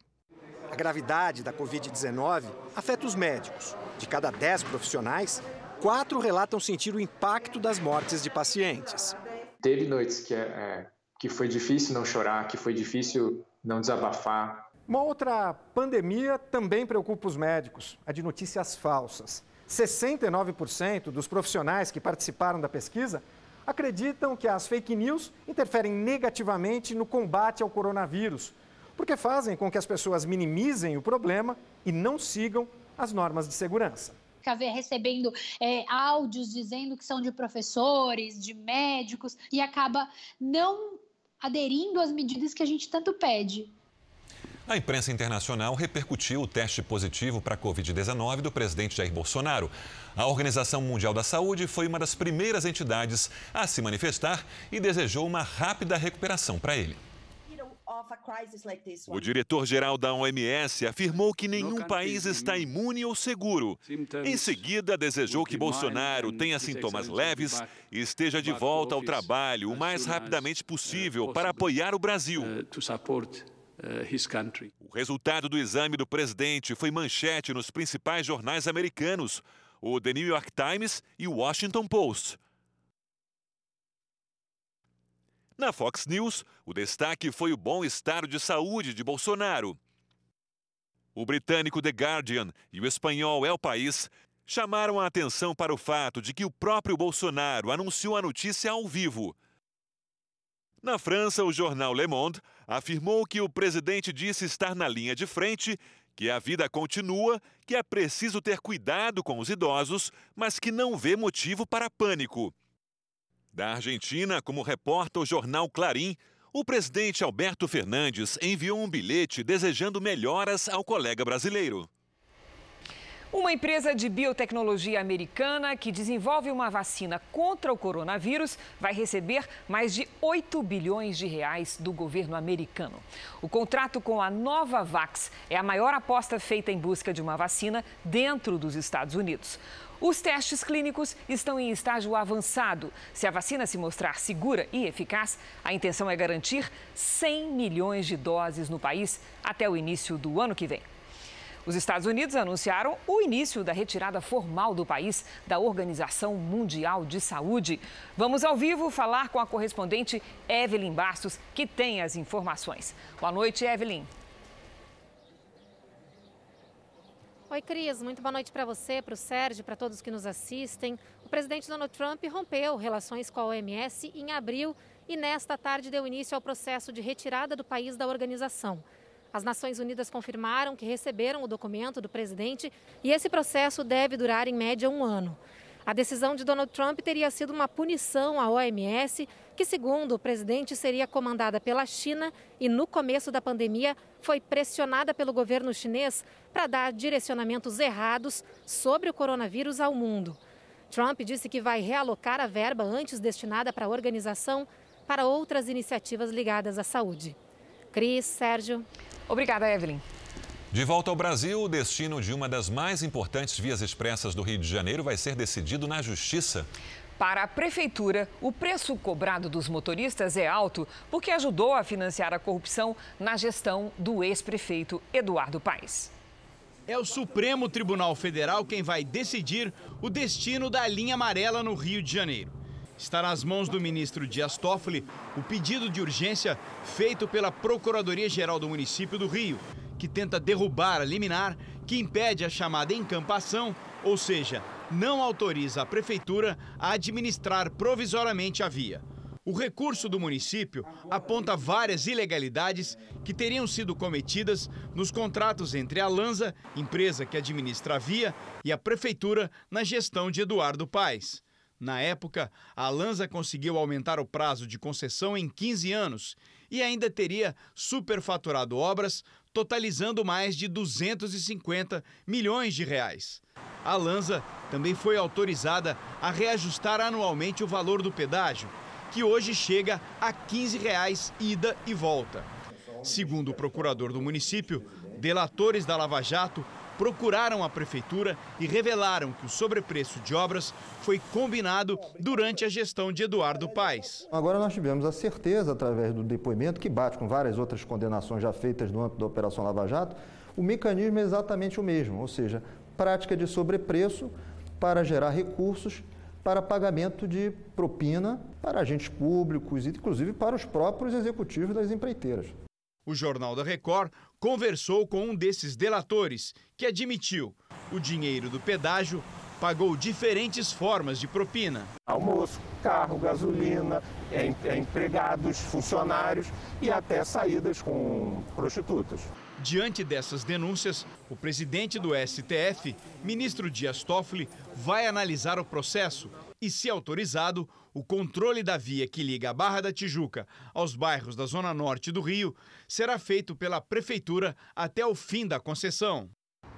A 0.71 0.77
gravidade 0.77 1.43
da 1.43 1.53
Covid-19 1.53 2.45
afeta 2.75 3.07
os 3.07 3.15
médicos. 3.15 3.77
De 3.99 4.07
cada 4.07 4.31
10 4.31 4.65
profissionais, 4.65 5.43
quatro 5.81 6.19
relatam 6.19 6.61
sentir 6.61 6.95
o 6.95 7.01
impacto 7.01 7.59
das 7.59 7.79
mortes 7.79 8.23
de 8.23 8.31
pacientes. 8.31 9.17
Teve 9.61 9.87
noites 9.87 10.21
que, 10.21 10.35
é, 10.35 10.39
é 10.39 10.87
que 11.19 11.29
foi 11.29 11.49
difícil 11.49 11.95
não 11.95 12.05
chorar, 12.05 12.47
que 12.49 12.57
foi 12.57 12.73
difícil 12.73 13.45
não 13.65 13.81
desabafar. 13.81 14.71
Uma 14.87 15.03
outra 15.03 15.55
pandemia 15.75 16.39
também 16.39 16.85
preocupa 16.85 17.29
os 17.29 17.37
médicos, 17.37 17.99
a 18.07 18.13
de 18.13 18.23
notícias 18.23 18.75
falsas. 18.75 19.45
69% 19.69 21.11
dos 21.11 21.29
profissionais 21.29 21.91
que 21.91 22.01
participaram 22.01 22.61
da 22.61 22.69
pesquisa 22.69 23.23
acreditam 23.65 24.37
que 24.37 24.49
as 24.49 24.67
fake 24.67 24.97
news 24.97 25.33
interferem 25.47 25.93
negativamente 25.93 26.95
no 26.95 27.07
combate 27.07 27.63
ao 27.63 27.71
coronavírus, 27.71 28.53
porque 28.97 29.17
fazem 29.17 29.57
com 29.57 29.71
que 29.71 29.79
as 29.79 29.87
pessoas 29.87 30.25
minimizem 30.25 30.97
o 30.97 31.03
problema 31.03 31.57
e 31.87 31.93
não 31.93 32.19
sigam 32.19 32.67
as 32.99 33.13
normas 33.13 33.47
de 33.47 33.55
segurança. 33.55 34.15
Fica 34.39 34.55
recebendo 34.55 35.33
é, 35.61 35.85
áudios 35.89 36.53
dizendo 36.53 36.97
que 36.97 37.05
são 37.05 37.21
de 37.21 37.31
professores, 37.31 38.43
de 38.43 38.55
médicos, 38.55 39.37
e 39.53 39.61
acaba 39.61 40.09
não 40.41 40.99
aderindo 41.41 42.01
às 42.01 42.13
medidas 42.13 42.53
que 42.53 42.63
a 42.63 42.67
gente 42.67 42.89
tanto 42.89 43.13
pede. 43.13 43.69
A 44.69 44.77
imprensa 44.77 45.11
internacional 45.11 45.75
repercutiu 45.75 46.43
o 46.43 46.47
teste 46.47 46.81
positivo 46.81 47.41
para 47.41 47.57
a 47.57 47.59
Covid-19 47.59 48.41
do 48.41 48.53
presidente 48.53 48.97
Jair 48.97 49.13
Bolsonaro. 49.13 49.69
A 50.15 50.27
Organização 50.27 50.81
Mundial 50.81 51.13
da 51.13 51.25
Saúde 51.25 51.67
foi 51.67 51.89
uma 51.89 51.99
das 51.99 52.15
primeiras 52.15 52.65
entidades 52.65 53.31
a 53.53 53.67
se 53.67 53.83
manifestar 53.83 54.47
e 54.71 54.79
desejou 54.79 55.27
uma 55.27 55.43
rápida 55.43 55.97
recuperação 55.97 56.57
para 56.57 56.77
ele. 56.77 56.97
O 59.09 59.21
diretor-geral 59.21 59.99
da 59.99 60.13
OMS 60.15 60.87
afirmou 60.87 61.35
que 61.35 61.49
nenhum 61.49 61.83
país 61.83 62.25
está 62.25 62.57
imune 62.57 63.05
ou 63.05 63.15
seguro. 63.15 63.79
Em 64.25 64.37
seguida, 64.37 64.97
desejou 64.97 65.45
que 65.45 65.57
Bolsonaro 65.57 66.33
tenha 66.33 66.59
sintomas 66.59 67.09
leves 67.09 67.61
e 67.91 68.01
esteja 68.01 68.41
de 68.41 68.53
volta 68.53 68.95
ao 68.95 69.03
trabalho 69.03 69.71
o 69.71 69.77
mais 69.77 70.07
rapidamente 70.07 70.63
possível 70.63 71.33
para 71.33 71.51
apoiar 71.51 71.95
o 71.95 71.99
Brasil. 71.99 72.43
O 74.81 74.95
resultado 74.95 75.49
do 75.49 75.57
exame 75.57 75.97
do 75.97 76.07
presidente 76.07 76.75
foi 76.75 76.91
manchete 76.91 77.55
nos 77.55 77.71
principais 77.71 78.27
jornais 78.27 78.69
americanos, 78.69 79.43
o 79.81 79.99
The 80.01 80.13
New 80.13 80.27
York 80.27 80.51
Times 80.53 81.03
e 81.19 81.27
o 81.27 81.37
Washington 81.37 81.87
Post. 81.87 82.39
Na 85.61 85.75
Fox 85.75 86.07
News, 86.07 86.43
o 86.65 86.73
destaque 86.73 87.31
foi 87.31 87.53
o 87.53 87.57
bom 87.57 87.85
estado 87.85 88.27
de 88.27 88.41
saúde 88.41 88.95
de 88.95 89.05
Bolsonaro. 89.05 89.79
O 91.15 91.27
britânico 91.27 91.83
The 91.83 91.91
Guardian 91.91 92.51
e 92.73 92.81
o 92.81 92.87
espanhol 92.87 93.45
El 93.45 93.59
País 93.59 94.09
chamaram 94.47 94.99
a 94.99 95.05
atenção 95.05 95.55
para 95.55 95.75
o 95.75 95.77
fato 95.77 96.23
de 96.23 96.33
que 96.33 96.47
o 96.47 96.51
próprio 96.51 96.97
Bolsonaro 96.97 97.71
anunciou 97.71 98.17
a 98.17 98.23
notícia 98.23 98.71
ao 98.71 98.89
vivo. 98.89 99.37
Na 100.83 100.99
França, 100.99 101.45
o 101.45 101.53
jornal 101.53 101.93
Le 101.93 102.07
Monde 102.07 102.41
afirmou 102.67 103.27
que 103.27 103.43
o 103.43 103.47
presidente 103.47 104.15
disse 104.15 104.47
estar 104.47 104.75
na 104.75 104.89
linha 104.89 105.15
de 105.15 105.27
frente, 105.27 105.77
que 106.17 106.31
a 106.31 106.39
vida 106.39 106.71
continua, 106.71 107.39
que 107.67 107.77
é 107.77 107.83
preciso 107.83 108.41
ter 108.41 108.61
cuidado 108.61 109.23
com 109.23 109.39
os 109.39 109.51
idosos, 109.51 110.11
mas 110.35 110.59
que 110.59 110.73
não 110.73 110.97
vê 110.97 111.17
motivo 111.17 111.67
para 111.67 111.91
pânico. 111.91 112.51
Da 113.53 113.73
Argentina, 113.73 114.41
como 114.41 114.63
reporta 114.63 115.19
o 115.19 115.27
jornal 115.27 115.69
Clarim, 115.69 116.17
o 116.53 116.65
presidente 116.65 117.25
Alberto 117.25 117.67
Fernandes 117.67 118.39
enviou 118.41 118.79
um 118.79 118.89
bilhete 118.89 119.43
desejando 119.43 120.01
melhoras 120.01 120.69
ao 120.69 120.85
colega 120.85 121.25
brasileiro. 121.25 121.89
Uma 123.33 123.53
empresa 123.53 123.95
de 123.95 124.09
biotecnologia 124.09 125.01
americana 125.01 125.77
que 125.77 125.93
desenvolve 125.93 126.51
uma 126.51 126.69
vacina 126.69 127.21
contra 127.31 127.73
o 127.73 127.79
coronavírus 127.79 128.59
vai 128.81 128.93
receber 128.93 129.49
mais 129.69 129.95
de 129.95 130.09
8 130.21 130.61
bilhões 130.65 131.17
de 131.17 131.27
reais 131.27 131.77
do 131.79 131.93
governo 131.93 132.35
americano. 132.35 133.01
O 133.41 133.49
contrato 133.49 134.01
com 134.01 134.21
a 134.21 134.31
Novavax 134.31 135.31
é 135.49 135.57
a 135.57 135.63
maior 135.63 135.95
aposta 135.95 136.41
feita 136.41 136.73
em 136.73 136.79
busca 136.79 137.13
de 137.13 137.23
uma 137.23 137.37
vacina 137.37 137.85
dentro 138.05 138.59
dos 138.59 138.75
Estados 138.75 139.15
Unidos. 139.15 139.61
Os 140.01 140.23
testes 140.23 140.65
clínicos 140.65 141.15
estão 141.29 141.61
em 141.61 141.71
estágio 141.71 142.17
avançado. 142.17 142.91
Se 143.13 143.27
a 143.27 143.31
vacina 143.31 143.67
se 143.67 143.77
mostrar 143.77 144.19
segura 144.19 144.67
e 144.73 144.87
eficaz, 144.87 145.39
a 145.63 145.75
intenção 145.75 146.11
é 146.11 146.17
garantir 146.17 146.71
100 146.95 147.51
milhões 147.51 148.07
de 148.07 148.17
doses 148.17 148.71
no 148.71 148.79
país 148.79 149.21
até 149.45 149.69
o 149.69 149.77
início 149.77 150.17
do 150.17 150.41
ano 150.41 150.55
que 150.55 150.67
vem. 150.67 150.81
Os 151.67 151.75
Estados 151.75 152.07
Unidos 152.07 152.35
anunciaram 152.35 152.97
o 153.07 153.21
início 153.21 153.63
da 153.63 153.75
retirada 153.75 154.23
formal 154.23 154.75
do 154.75 154.87
país 154.87 155.27
da 155.47 155.59
Organização 155.59 156.35
Mundial 156.35 157.05
de 157.05 157.21
Saúde. 157.21 157.79
Vamos 158.17 158.43
ao 158.43 158.57
vivo 158.57 158.91
falar 158.91 159.29
com 159.29 159.39
a 159.39 159.47
correspondente 159.47 160.23
Evelyn 160.49 160.95
Bastos, 160.95 161.39
que 161.55 161.67
tem 161.67 162.01
as 162.01 162.17
informações. 162.17 162.95
Boa 163.21 163.31
noite, 163.31 163.67
Evelyn. 163.67 164.07
Oi, 167.53 167.61
Cris. 167.61 168.01
Muito 168.01 168.23
boa 168.23 168.31
noite 168.31 168.53
para 168.53 168.65
você, 168.65 169.03
para 169.03 169.15
o 169.15 169.17
Sérgio, 169.17 169.65
para 169.65 169.75
todos 169.75 170.01
que 170.01 170.09
nos 170.09 170.25
assistem. 170.25 170.97
O 171.25 171.29
presidente 171.29 171.67
Donald 171.67 171.93
Trump 171.93 172.23
rompeu 172.31 172.77
relações 172.77 173.29
com 173.29 173.41
a 173.41 173.47
OMS 173.47 174.13
em 174.15 174.31
abril 174.31 174.77
e 175.09 175.17
nesta 175.17 175.59
tarde 175.59 175.91
deu 175.91 176.07
início 176.07 176.37
ao 176.37 176.41
processo 176.41 176.93
de 176.93 177.01
retirada 177.01 177.57
do 177.57 177.65
país 177.65 177.97
da 177.97 178.07
organização. 178.07 178.81
As 179.33 179.43
Nações 179.43 179.81
Unidas 179.81 180.09
confirmaram 180.09 180.77
que 180.77 180.87
receberam 180.87 181.43
o 181.43 181.49
documento 181.49 182.01
do 182.01 182.09
presidente 182.09 182.73
e 183.03 183.11
esse 183.11 183.29
processo 183.29 183.83
deve 183.83 184.17
durar 184.17 184.47
em 184.47 184.55
média 184.55 184.89
um 184.89 185.03
ano. 185.03 185.37
A 185.85 185.93
decisão 185.93 186.37
de 186.37 186.45
Donald 186.45 186.71
Trump 186.73 187.01
teria 187.01 187.31
sido 187.31 187.53
uma 187.53 187.67
punição 187.67 188.41
à 188.41 188.49
OMS, 188.51 189.29
que, 189.57 189.65
segundo 189.65 190.15
o 190.15 190.19
presidente, 190.19 190.77
seria 190.77 191.07
comandada 191.07 191.61
pela 191.61 191.85
China 191.87 192.33
e, 192.59 192.69
no 192.69 192.87
começo 192.87 193.33
da 193.33 193.41
pandemia, 193.41 193.97
foi 194.21 194.41
pressionada 194.41 195.15
pelo 195.15 195.33
governo 195.33 195.73
chinês 195.73 196.25
para 196.53 196.67
dar 196.67 196.93
direcionamentos 196.93 197.79
errados 197.79 198.45
sobre 198.67 199.09
o 199.09 199.15
coronavírus 199.15 199.81
ao 199.81 199.95
mundo. 199.95 200.37
Trump 200.91 201.21
disse 201.21 201.49
que 201.49 201.61
vai 201.61 201.81
realocar 201.81 202.41
a 202.41 202.47
verba 202.47 202.85
antes 202.85 203.21
destinada 203.21 203.73
para 203.73 203.87
a 203.87 203.89
organização 203.89 204.67
para 205.07 205.27
outras 205.27 205.69
iniciativas 205.69 206.31
ligadas 206.31 206.79
à 206.79 206.85
saúde. 206.85 207.37
Cris, 207.93 208.25
Sérgio. 208.25 208.85
Obrigada, 209.29 209.69
Evelyn. 209.69 210.01
De 210.73 210.85
volta 210.85 211.11
ao 211.11 211.17
Brasil, 211.17 211.61
o 211.61 211.69
destino 211.69 212.23
de 212.23 212.33
uma 212.33 212.49
das 212.49 212.71
mais 212.71 213.03
importantes 213.03 213.59
vias 213.59 213.81
expressas 213.81 214.37
do 214.37 214.43
Rio 214.43 214.57
de 214.57 214.69
Janeiro 214.69 215.03
vai 215.03 215.17
ser 215.17 215.35
decidido 215.35 215.89
na 215.89 216.01
Justiça. 216.01 216.65
Para 217.19 217.43
a 217.43 217.49
Prefeitura, 217.49 218.29
o 218.41 218.53
preço 218.53 218.95
cobrado 218.95 219.49
dos 219.49 219.69
motoristas 219.69 220.37
é 220.37 220.47
alto 220.47 220.87
porque 221.11 221.33
ajudou 221.33 221.75
a 221.75 221.83
financiar 221.83 222.33
a 222.33 222.39
corrupção 222.39 222.95
na 223.19 223.37
gestão 223.37 223.91
do 223.99 224.23
ex-prefeito 224.23 225.03
Eduardo 225.13 225.59
Paes. 225.59 226.09
É 226.87 226.97
o 226.97 227.05
Supremo 227.05 227.69
Tribunal 227.69 228.15
Federal 228.15 228.65
quem 228.65 228.81
vai 228.81 229.03
decidir 229.03 229.73
o 230.01 230.09
destino 230.09 230.71
da 230.71 230.87
linha 230.87 231.15
amarela 231.15 231.65
no 231.65 231.75
Rio 231.75 232.01
de 232.01 232.13
Janeiro. 232.13 232.53
Está 232.97 233.21
nas 233.23 233.43
mãos 233.43 233.69
do 233.69 233.81
ministro 233.81 234.25
Dias 234.25 234.57
Toffoli 234.57 235.05
o 235.37 235.43
pedido 235.43 235.91
de 235.91 236.01
urgência 236.01 236.57
feito 236.85 237.27
pela 237.27 237.51
Procuradoria-Geral 237.51 238.61
do 238.61 238.69
município 238.69 239.19
do 239.19 239.27
Rio, 239.27 239.59
que 240.01 240.09
tenta 240.09 240.41
derrubar 240.41 241.03
a 241.03 241.05
liminar 241.05 241.59
que 241.87 241.99
impede 241.99 242.43
a 242.43 242.49
chamada 242.49 242.95
encampação, 242.95 243.77
ou 244.03 244.17
seja, 244.17 244.65
não 244.91 245.21
autoriza 245.21 245.83
a 245.83 245.87
prefeitura 245.87 246.57
a 246.79 246.93
administrar 246.93 247.71
provisoriamente 247.71 248.63
a 248.63 248.69
via. 248.69 249.03
O 249.45 249.53
recurso 249.53 250.09
do 250.09 250.19
município 250.19 250.87
aponta 251.11 251.55
várias 251.55 252.07
ilegalidades 252.07 252.97
que 253.23 253.35
teriam 253.35 253.67
sido 253.67 253.95
cometidas 253.95 254.71
nos 254.95 255.11
contratos 255.11 255.75
entre 255.75 256.01
a 256.01 256.09
Lanza, 256.09 256.55
empresa 256.75 257.27
que 257.27 257.37
administra 257.37 257.97
a 257.97 257.99
via, 257.99 258.35
e 258.65 258.73
a 258.73 258.79
prefeitura 258.79 259.51
na 259.71 259.85
gestão 259.85 260.31
de 260.31 260.41
Eduardo 260.41 260.87
Paes. 260.87 261.43
Na 261.79 262.01
época, 262.01 262.51
a 262.75 262.89
Lanza 262.89 263.29
conseguiu 263.29 263.77
aumentar 263.77 264.19
o 264.19 264.27
prazo 264.27 264.67
de 264.67 264.79
concessão 264.79 265.37
em 265.37 265.49
15 265.49 265.93
anos 265.93 266.37
e 266.71 266.83
ainda 266.83 267.11
teria 267.11 267.55
superfaturado 267.75 268.77
obras 268.77 269.25
totalizando 269.53 270.25
mais 270.25 270.57
de 270.57 270.69
250 270.69 272.05
milhões 272.27 272.75
de 272.75 272.85
reais. 272.85 273.43
A 273.85 273.97
Lanza 273.97 274.43
também 274.71 274.95
foi 274.95 275.17
autorizada 275.17 275.99
a 276.21 276.31
reajustar 276.31 277.01
anualmente 277.01 277.65
o 277.65 277.67
valor 277.67 278.03
do 278.03 278.13
pedágio, 278.13 278.69
que 279.11 279.25
hoje 279.25 279.55
chega 279.55 280.01
a 280.21 280.33
15 280.33 280.79
reais 280.79 281.33
ida 281.41 281.77
e 281.87 281.93
volta. 281.93 282.45
Segundo 283.03 283.51
o 283.51 283.55
procurador 283.55 284.13
do 284.13 284.21
município, 284.21 284.87
delatores 285.19 285.85
da 285.85 285.97
Lava 285.97 286.23
Jato 286.23 286.65
procuraram 287.01 287.65
a 287.65 287.69
prefeitura 287.71 288.37
e 288.61 288.67
revelaram 288.67 289.33
que 289.33 289.47
o 289.47 289.49
sobrepreço 289.49 290.21
de 290.21 290.35
obras 290.35 290.75
foi 291.01 291.19
combinado 291.33 291.99
durante 292.19 292.63
a 292.63 292.69
gestão 292.69 293.11
de 293.11 293.23
Eduardo 293.23 293.71
Paes. 293.71 294.29
Agora 294.31 294.59
nós 294.59 294.75
tivemos 294.75 295.07
a 295.07 295.11
certeza, 295.11 295.73
através 295.73 296.13
do 296.13 296.23
depoimento, 296.23 296.79
que 296.79 296.91
bate 296.91 297.17
com 297.17 297.27
várias 297.27 297.57
outras 297.57 297.85
condenações 297.85 298.43
já 298.43 298.53
feitas 298.53 298.93
no 298.93 299.01
âmbito 299.01 299.19
da 299.19 299.25
Operação 299.25 299.65
Lava 299.65 299.89
Jato, 299.89 300.15
o 300.55 300.63
mecanismo 300.63 301.19
é 301.19 301.23
exatamente 301.23 301.81
o 301.81 301.83
mesmo, 301.83 302.21
ou 302.21 302.29
seja, 302.29 302.63
prática 302.99 303.35
de 303.35 303.47
sobrepreço 303.47 304.31
para 304.79 305.03
gerar 305.03 305.31
recursos 305.31 306.05
para 306.45 306.61
pagamento 306.61 307.27
de 307.27 307.51
propina 307.75 308.39
para 308.61 308.81
agentes 308.81 309.09
públicos 309.09 309.87
e 309.87 309.89
inclusive 309.89 310.35
para 310.35 310.55
os 310.55 310.67
próprios 310.67 311.15
executivos 311.15 311.75
das 311.75 311.91
empreiteiras. 311.91 312.53
O 313.07 313.15
Jornal 313.15 313.57
da 313.57 313.65
Record 313.65 314.13
conversou 314.41 315.07
com 315.07 315.31
um 315.31 315.35
desses 315.35 315.77
delatores, 315.77 316.55
que 316.77 316.87
admitiu 316.87 317.55
o 317.93 318.01
dinheiro 318.01 318.49
do 318.49 318.59
pedágio 318.59 319.23
pagou 319.61 319.95
diferentes 319.95 320.73
formas 320.73 321.21
de 321.21 321.29
propina. 321.29 321.87
Almoço, 322.07 322.59
carro, 322.83 323.19
gasolina, 323.19 324.03
empregados, 324.75 325.59
funcionários 325.59 326.47
e 326.81 326.91
até 326.91 327.23
saídas 327.23 327.83
com 327.83 328.43
prostitutas. 328.57 329.21
Diante 329.59 330.03
dessas 330.03 330.43
denúncias, 330.43 331.07
o 331.29 331.37
presidente 331.37 331.99
do 331.99 332.13
STF, 332.15 332.97
ministro 333.23 333.71
Dias 333.71 334.03
Toffoli, 334.03 334.49
vai 334.75 335.07
analisar 335.07 335.59
o 335.59 335.65
processo 335.65 336.31
e, 336.61 336.71
se 336.71 336.91
autorizado, 336.91 337.69
o 337.95 338.05
controle 338.05 338.63
da 338.63 338.77
via 338.77 339.09
que 339.09 339.23
liga 339.23 339.51
a 339.51 339.55
Barra 339.55 339.81
da 339.81 339.93
Tijuca 339.93 340.47
aos 340.75 340.95
bairros 340.95 341.35
da 341.35 341.47
Zona 341.47 341.73
Norte 341.73 342.13
do 342.13 342.21
Rio 342.21 342.55
será 342.87 343.19
feito 343.19 343.57
pela 343.57 343.81
Prefeitura 343.81 344.55
até 344.77 345.05
o 345.05 345.15
fim 345.15 345.47
da 345.47 345.59
concessão. 345.59 346.29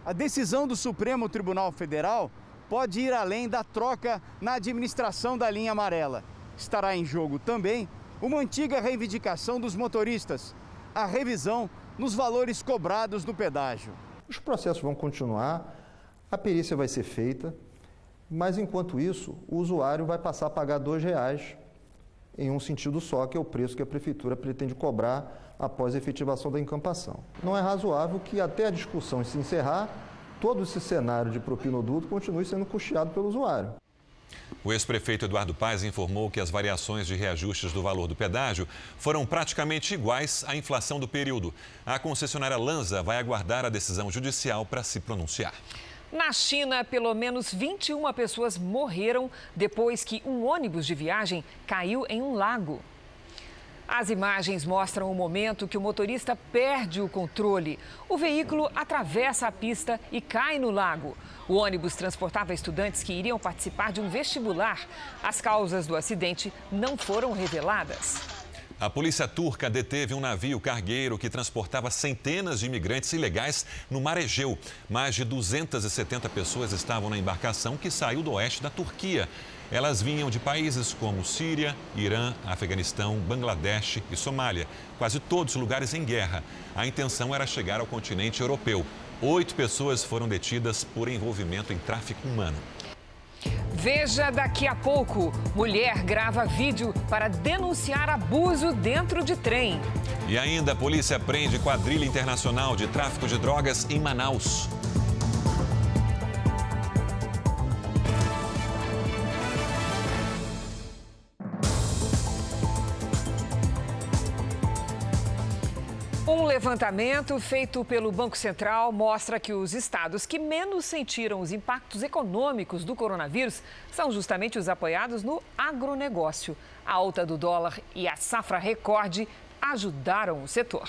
A 0.04 0.12
decisão 0.12 0.66
do 0.66 0.76
Supremo 0.76 1.28
Tribunal 1.28 1.72
Federal 1.72 2.30
pode 2.68 3.00
ir 3.00 3.12
além 3.12 3.48
da 3.48 3.64
troca 3.64 4.22
na 4.40 4.54
administração 4.54 5.36
da 5.36 5.50
linha 5.50 5.72
amarela. 5.72 6.24
Estará 6.56 6.96
em 6.96 7.04
jogo 7.04 7.38
também 7.38 7.88
uma 8.20 8.38
antiga 8.38 8.80
reivindicação 8.80 9.60
dos 9.60 9.74
motoristas, 9.74 10.54
a 10.94 11.04
revisão 11.04 11.68
nos 11.98 12.14
valores 12.14 12.62
cobrados 12.62 13.24
no 13.24 13.34
pedágio. 13.34 13.92
Os 14.28 14.38
processos 14.38 14.82
vão 14.82 14.94
continuar, 14.94 15.76
a 16.30 16.38
perícia 16.38 16.76
vai 16.76 16.88
ser 16.88 17.02
feita, 17.02 17.54
mas 18.32 18.56
enquanto 18.56 18.98
isso, 18.98 19.36
o 19.46 19.58
usuário 19.58 20.06
vai 20.06 20.16
passar 20.16 20.46
a 20.46 20.50
pagar 20.50 20.80
R$ 20.80 20.98
reais 20.98 21.54
em 22.38 22.50
um 22.50 22.58
sentido 22.58 22.98
só, 22.98 23.26
que 23.26 23.36
é 23.36 23.40
o 23.40 23.44
preço 23.44 23.76
que 23.76 23.82
a 23.82 23.86
prefeitura 23.86 24.34
pretende 24.34 24.74
cobrar 24.74 25.54
após 25.58 25.94
a 25.94 25.98
efetivação 25.98 26.50
da 26.50 26.58
encampação. 26.58 27.20
Não 27.42 27.54
é 27.54 27.60
razoável 27.60 28.18
que 28.18 28.40
até 28.40 28.68
a 28.68 28.70
discussão 28.70 29.22
se 29.22 29.36
encerrar, 29.36 29.86
todo 30.40 30.62
esse 30.62 30.80
cenário 30.80 31.30
de 31.30 31.38
propinoduto 31.38 32.08
continue 32.08 32.46
sendo 32.46 32.64
custeado 32.64 33.10
pelo 33.10 33.28
usuário. 33.28 33.74
O 34.64 34.72
ex-prefeito 34.72 35.26
Eduardo 35.26 35.52
Paes 35.52 35.82
informou 35.82 36.30
que 36.30 36.40
as 36.40 36.48
variações 36.48 37.06
de 37.06 37.14
reajustes 37.14 37.70
do 37.70 37.82
valor 37.82 38.06
do 38.06 38.16
pedágio 38.16 38.66
foram 38.96 39.26
praticamente 39.26 39.92
iguais 39.92 40.42
à 40.48 40.56
inflação 40.56 40.98
do 40.98 41.06
período. 41.06 41.52
A 41.84 41.98
concessionária 41.98 42.56
Lanza 42.56 43.02
vai 43.02 43.18
aguardar 43.18 43.66
a 43.66 43.68
decisão 43.68 44.10
judicial 44.10 44.64
para 44.64 44.82
se 44.82 45.00
pronunciar. 45.00 45.52
Na 46.12 46.30
China, 46.30 46.84
pelo 46.84 47.14
menos 47.14 47.54
21 47.54 48.12
pessoas 48.12 48.58
morreram 48.58 49.30
depois 49.56 50.04
que 50.04 50.22
um 50.26 50.44
ônibus 50.44 50.86
de 50.86 50.94
viagem 50.94 51.42
caiu 51.66 52.04
em 52.06 52.20
um 52.20 52.34
lago. 52.34 52.82
As 53.88 54.10
imagens 54.10 54.64
mostram 54.64 55.10
o 55.10 55.14
momento 55.14 55.66
que 55.66 55.78
o 55.78 55.80
motorista 55.80 56.36
perde 56.52 57.00
o 57.00 57.08
controle. 57.08 57.78
O 58.10 58.18
veículo 58.18 58.70
atravessa 58.74 59.46
a 59.46 59.52
pista 59.52 59.98
e 60.10 60.20
cai 60.20 60.58
no 60.58 60.70
lago. 60.70 61.16
O 61.48 61.54
ônibus 61.54 61.96
transportava 61.96 62.52
estudantes 62.52 63.02
que 63.02 63.14
iriam 63.14 63.38
participar 63.38 63.90
de 63.90 64.02
um 64.02 64.10
vestibular. 64.10 64.86
As 65.22 65.40
causas 65.40 65.86
do 65.86 65.96
acidente 65.96 66.52
não 66.70 66.94
foram 66.94 67.32
reveladas. 67.32 68.41
A 68.82 68.90
polícia 68.90 69.28
turca 69.28 69.70
deteve 69.70 70.12
um 70.12 70.18
navio 70.18 70.58
cargueiro 70.58 71.16
que 71.16 71.30
transportava 71.30 71.88
centenas 71.88 72.58
de 72.58 72.66
imigrantes 72.66 73.12
ilegais 73.12 73.64
no 73.88 74.00
mar 74.00 74.18
Egeu. 74.18 74.58
Mais 74.90 75.14
de 75.14 75.24
270 75.24 76.28
pessoas 76.28 76.72
estavam 76.72 77.08
na 77.08 77.16
embarcação 77.16 77.76
que 77.76 77.92
saiu 77.92 78.24
do 78.24 78.32
oeste 78.32 78.60
da 78.60 78.70
Turquia. 78.70 79.28
Elas 79.70 80.02
vinham 80.02 80.28
de 80.28 80.40
países 80.40 80.92
como 80.92 81.24
Síria, 81.24 81.76
Irã, 81.94 82.34
Afeganistão, 82.44 83.18
Bangladesh 83.20 84.02
e 84.10 84.16
Somália, 84.16 84.66
quase 84.98 85.20
todos 85.20 85.54
lugares 85.54 85.94
em 85.94 86.04
guerra. 86.04 86.42
A 86.74 86.84
intenção 86.84 87.32
era 87.32 87.46
chegar 87.46 87.78
ao 87.78 87.86
continente 87.86 88.40
europeu. 88.40 88.84
Oito 89.20 89.54
pessoas 89.54 90.02
foram 90.02 90.26
detidas 90.26 90.82
por 90.82 91.06
envolvimento 91.06 91.72
em 91.72 91.78
tráfico 91.78 92.26
humano. 92.26 92.58
Veja 93.72 94.30
daqui 94.30 94.66
a 94.66 94.74
pouco: 94.74 95.32
mulher 95.54 96.02
grava 96.04 96.44
vídeo 96.44 96.94
para 97.08 97.28
denunciar 97.28 98.08
abuso 98.08 98.72
dentro 98.72 99.24
de 99.24 99.36
trem. 99.36 99.80
E 100.28 100.38
ainda 100.38 100.72
a 100.72 100.76
polícia 100.76 101.18
prende 101.18 101.58
quadrilha 101.58 102.04
internacional 102.04 102.76
de 102.76 102.86
tráfico 102.86 103.26
de 103.26 103.38
drogas 103.38 103.86
em 103.90 103.98
Manaus. 103.98 104.68
Levantamento 116.62 117.40
feito 117.40 117.84
pelo 117.84 118.12
Banco 118.12 118.38
Central 118.38 118.92
mostra 118.92 119.40
que 119.40 119.52
os 119.52 119.74
estados 119.74 120.24
que 120.24 120.38
menos 120.38 120.84
sentiram 120.84 121.40
os 121.40 121.50
impactos 121.50 122.04
econômicos 122.04 122.84
do 122.84 122.94
coronavírus 122.94 123.60
são 123.90 124.12
justamente 124.12 124.60
os 124.60 124.68
apoiados 124.68 125.24
no 125.24 125.42
agronegócio. 125.58 126.56
A 126.86 126.92
alta 126.92 127.26
do 127.26 127.36
dólar 127.36 127.80
e 127.96 128.06
a 128.06 128.14
safra 128.14 128.60
recorde 128.60 129.26
ajudaram 129.60 130.40
o 130.40 130.46
setor. 130.46 130.88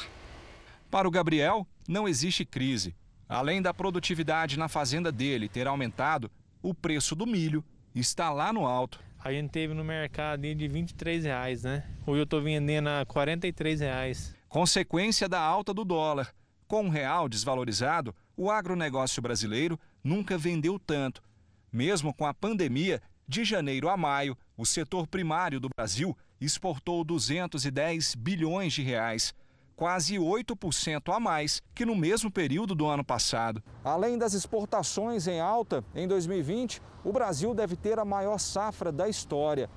Para 0.91 1.07
o 1.07 1.11
Gabriel, 1.11 1.65
não 1.87 2.07
existe 2.07 2.45
crise. 2.45 2.95
Além 3.27 3.59
da 3.59 3.73
produtividade 3.73 4.59
na 4.59 4.67
fazenda 4.67 5.11
dele 5.11 5.49
ter 5.49 5.65
aumentado, 5.65 6.29
o 6.61 6.75
preço 6.75 7.15
do 7.15 7.25
milho 7.25 7.63
está 7.95 8.31
lá 8.31 8.53
no 8.53 8.67
alto. 8.67 8.99
A 9.17 9.31
gente 9.31 9.49
teve 9.49 9.73
no 9.73 9.83
mercado 9.83 10.41
de 10.41 10.67
23 10.67 11.23
reais, 11.23 11.63
né? 11.63 11.83
Hoje 12.05 12.19
eu 12.19 12.25
estou 12.25 12.43
vendendo 12.43 12.89
a 12.89 13.03
43 13.07 13.79
reais. 13.79 14.35
Consequência 14.53 15.27
da 15.27 15.39
alta 15.41 15.73
do 15.73 15.83
dólar. 15.83 16.31
Com 16.67 16.85
o 16.85 16.89
real 16.91 17.27
desvalorizado, 17.27 18.13
o 18.37 18.51
agronegócio 18.51 19.19
brasileiro 19.19 19.79
nunca 20.03 20.37
vendeu 20.37 20.77
tanto. 20.77 21.23
Mesmo 21.71 22.13
com 22.13 22.23
a 22.23 22.35
pandemia, 22.35 23.01
de 23.27 23.43
janeiro 23.43 23.89
a 23.89 23.97
maio, 23.97 24.37
o 24.55 24.63
setor 24.63 25.07
primário 25.07 25.59
do 25.59 25.69
Brasil 25.75 26.15
exportou 26.39 27.03
210 27.03 28.13
bilhões 28.13 28.73
de 28.73 28.83
reais, 28.83 29.33
quase 29.75 30.17
8% 30.17 31.11
a 31.11 31.19
mais 31.19 31.59
que 31.73 31.83
no 31.83 31.95
mesmo 31.95 32.29
período 32.29 32.75
do 32.75 32.85
ano 32.85 33.03
passado. 33.03 33.63
Além 33.83 34.19
das 34.19 34.35
exportações 34.35 35.25
em 35.25 35.39
alta, 35.39 35.83
em 35.95 36.07
2020, 36.07 36.79
o 37.03 37.11
Brasil 37.11 37.55
deve 37.55 37.75
ter 37.75 37.97
a 37.97 38.05
maior 38.05 38.37
safra 38.37 38.91
da 38.91 39.09
história. 39.09 39.67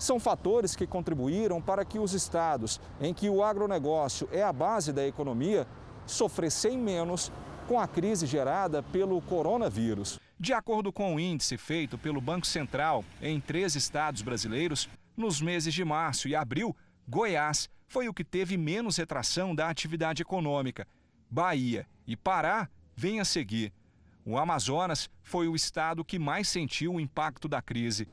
São 0.00 0.18
fatores 0.18 0.74
que 0.74 0.86
contribuíram 0.86 1.60
para 1.60 1.84
que 1.84 1.98
os 1.98 2.14
estados 2.14 2.80
em 3.02 3.12
que 3.12 3.28
o 3.28 3.44
agronegócio 3.44 4.26
é 4.32 4.42
a 4.42 4.50
base 4.50 4.94
da 4.94 5.06
economia 5.06 5.66
sofressem 6.06 6.78
menos 6.78 7.30
com 7.68 7.78
a 7.78 7.86
crise 7.86 8.26
gerada 8.26 8.82
pelo 8.82 9.20
coronavírus. 9.20 10.18
De 10.38 10.54
acordo 10.54 10.90
com 10.90 11.14
o 11.14 11.20
índice 11.20 11.58
feito 11.58 11.98
pelo 11.98 12.18
Banco 12.18 12.46
Central 12.46 13.04
em 13.20 13.38
três 13.38 13.76
estados 13.76 14.22
brasileiros, 14.22 14.88
nos 15.14 15.38
meses 15.42 15.74
de 15.74 15.84
março 15.84 16.28
e 16.28 16.34
abril, 16.34 16.74
Goiás 17.06 17.68
foi 17.86 18.08
o 18.08 18.14
que 18.14 18.24
teve 18.24 18.56
menos 18.56 18.96
retração 18.96 19.54
da 19.54 19.68
atividade 19.68 20.22
econômica. 20.22 20.88
Bahia 21.30 21.86
e 22.06 22.16
Pará 22.16 22.70
vêm 22.96 23.20
a 23.20 23.24
seguir. 23.26 23.70
O 24.24 24.38
Amazonas 24.38 25.10
foi 25.22 25.46
o 25.46 25.54
estado 25.54 26.02
que 26.02 26.18
mais 26.18 26.48
sentiu 26.48 26.94
o 26.94 27.00
impacto 27.00 27.46
da 27.46 27.60
crise. 27.60 28.08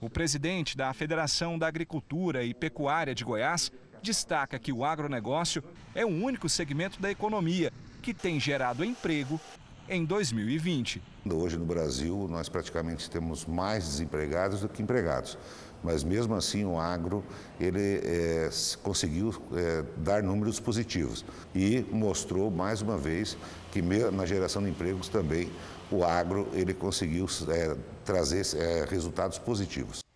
O 0.00 0.08
presidente 0.08 0.76
da 0.76 0.92
Federação 0.94 1.58
da 1.58 1.66
Agricultura 1.66 2.44
e 2.44 2.54
Pecuária 2.54 3.12
de 3.12 3.24
Goiás 3.24 3.72
destaca 4.00 4.56
que 4.56 4.72
o 4.72 4.84
agronegócio 4.84 5.62
é 5.92 6.04
o 6.04 6.08
único 6.08 6.48
segmento 6.48 7.00
da 7.00 7.10
economia 7.10 7.72
que 8.00 8.14
tem 8.14 8.38
gerado 8.38 8.84
emprego 8.84 9.40
em 9.88 10.04
2020. 10.04 11.02
Hoje 11.28 11.58
no 11.58 11.64
Brasil, 11.64 12.28
nós 12.30 12.48
praticamente 12.48 13.10
temos 13.10 13.44
mais 13.44 13.84
desempregados 13.84 14.60
do 14.60 14.68
que 14.68 14.80
empregados. 14.80 15.36
Mas 15.82 16.04
mesmo 16.04 16.34
assim 16.34 16.64
o 16.64 16.78
agro 16.78 17.24
ele 17.58 18.00
é, 18.04 18.50
conseguiu 18.84 19.34
é, 19.52 19.84
dar 19.96 20.22
números 20.22 20.60
positivos 20.60 21.24
e 21.52 21.84
mostrou 21.90 22.50
mais 22.50 22.82
uma 22.82 22.96
vez 22.96 23.36
que 23.72 23.82
na 23.82 24.26
geração 24.26 24.62
de 24.62 24.70
empregos 24.70 25.08
também 25.08 25.50
o 25.90 26.04
agro 26.04 26.48
ele 26.52 26.74
conseguiu 26.74 27.26
é, 27.48 27.76
trazer 28.08 28.46
é, 28.56 28.86
resultados 28.88 29.38
positivos. 29.38 30.07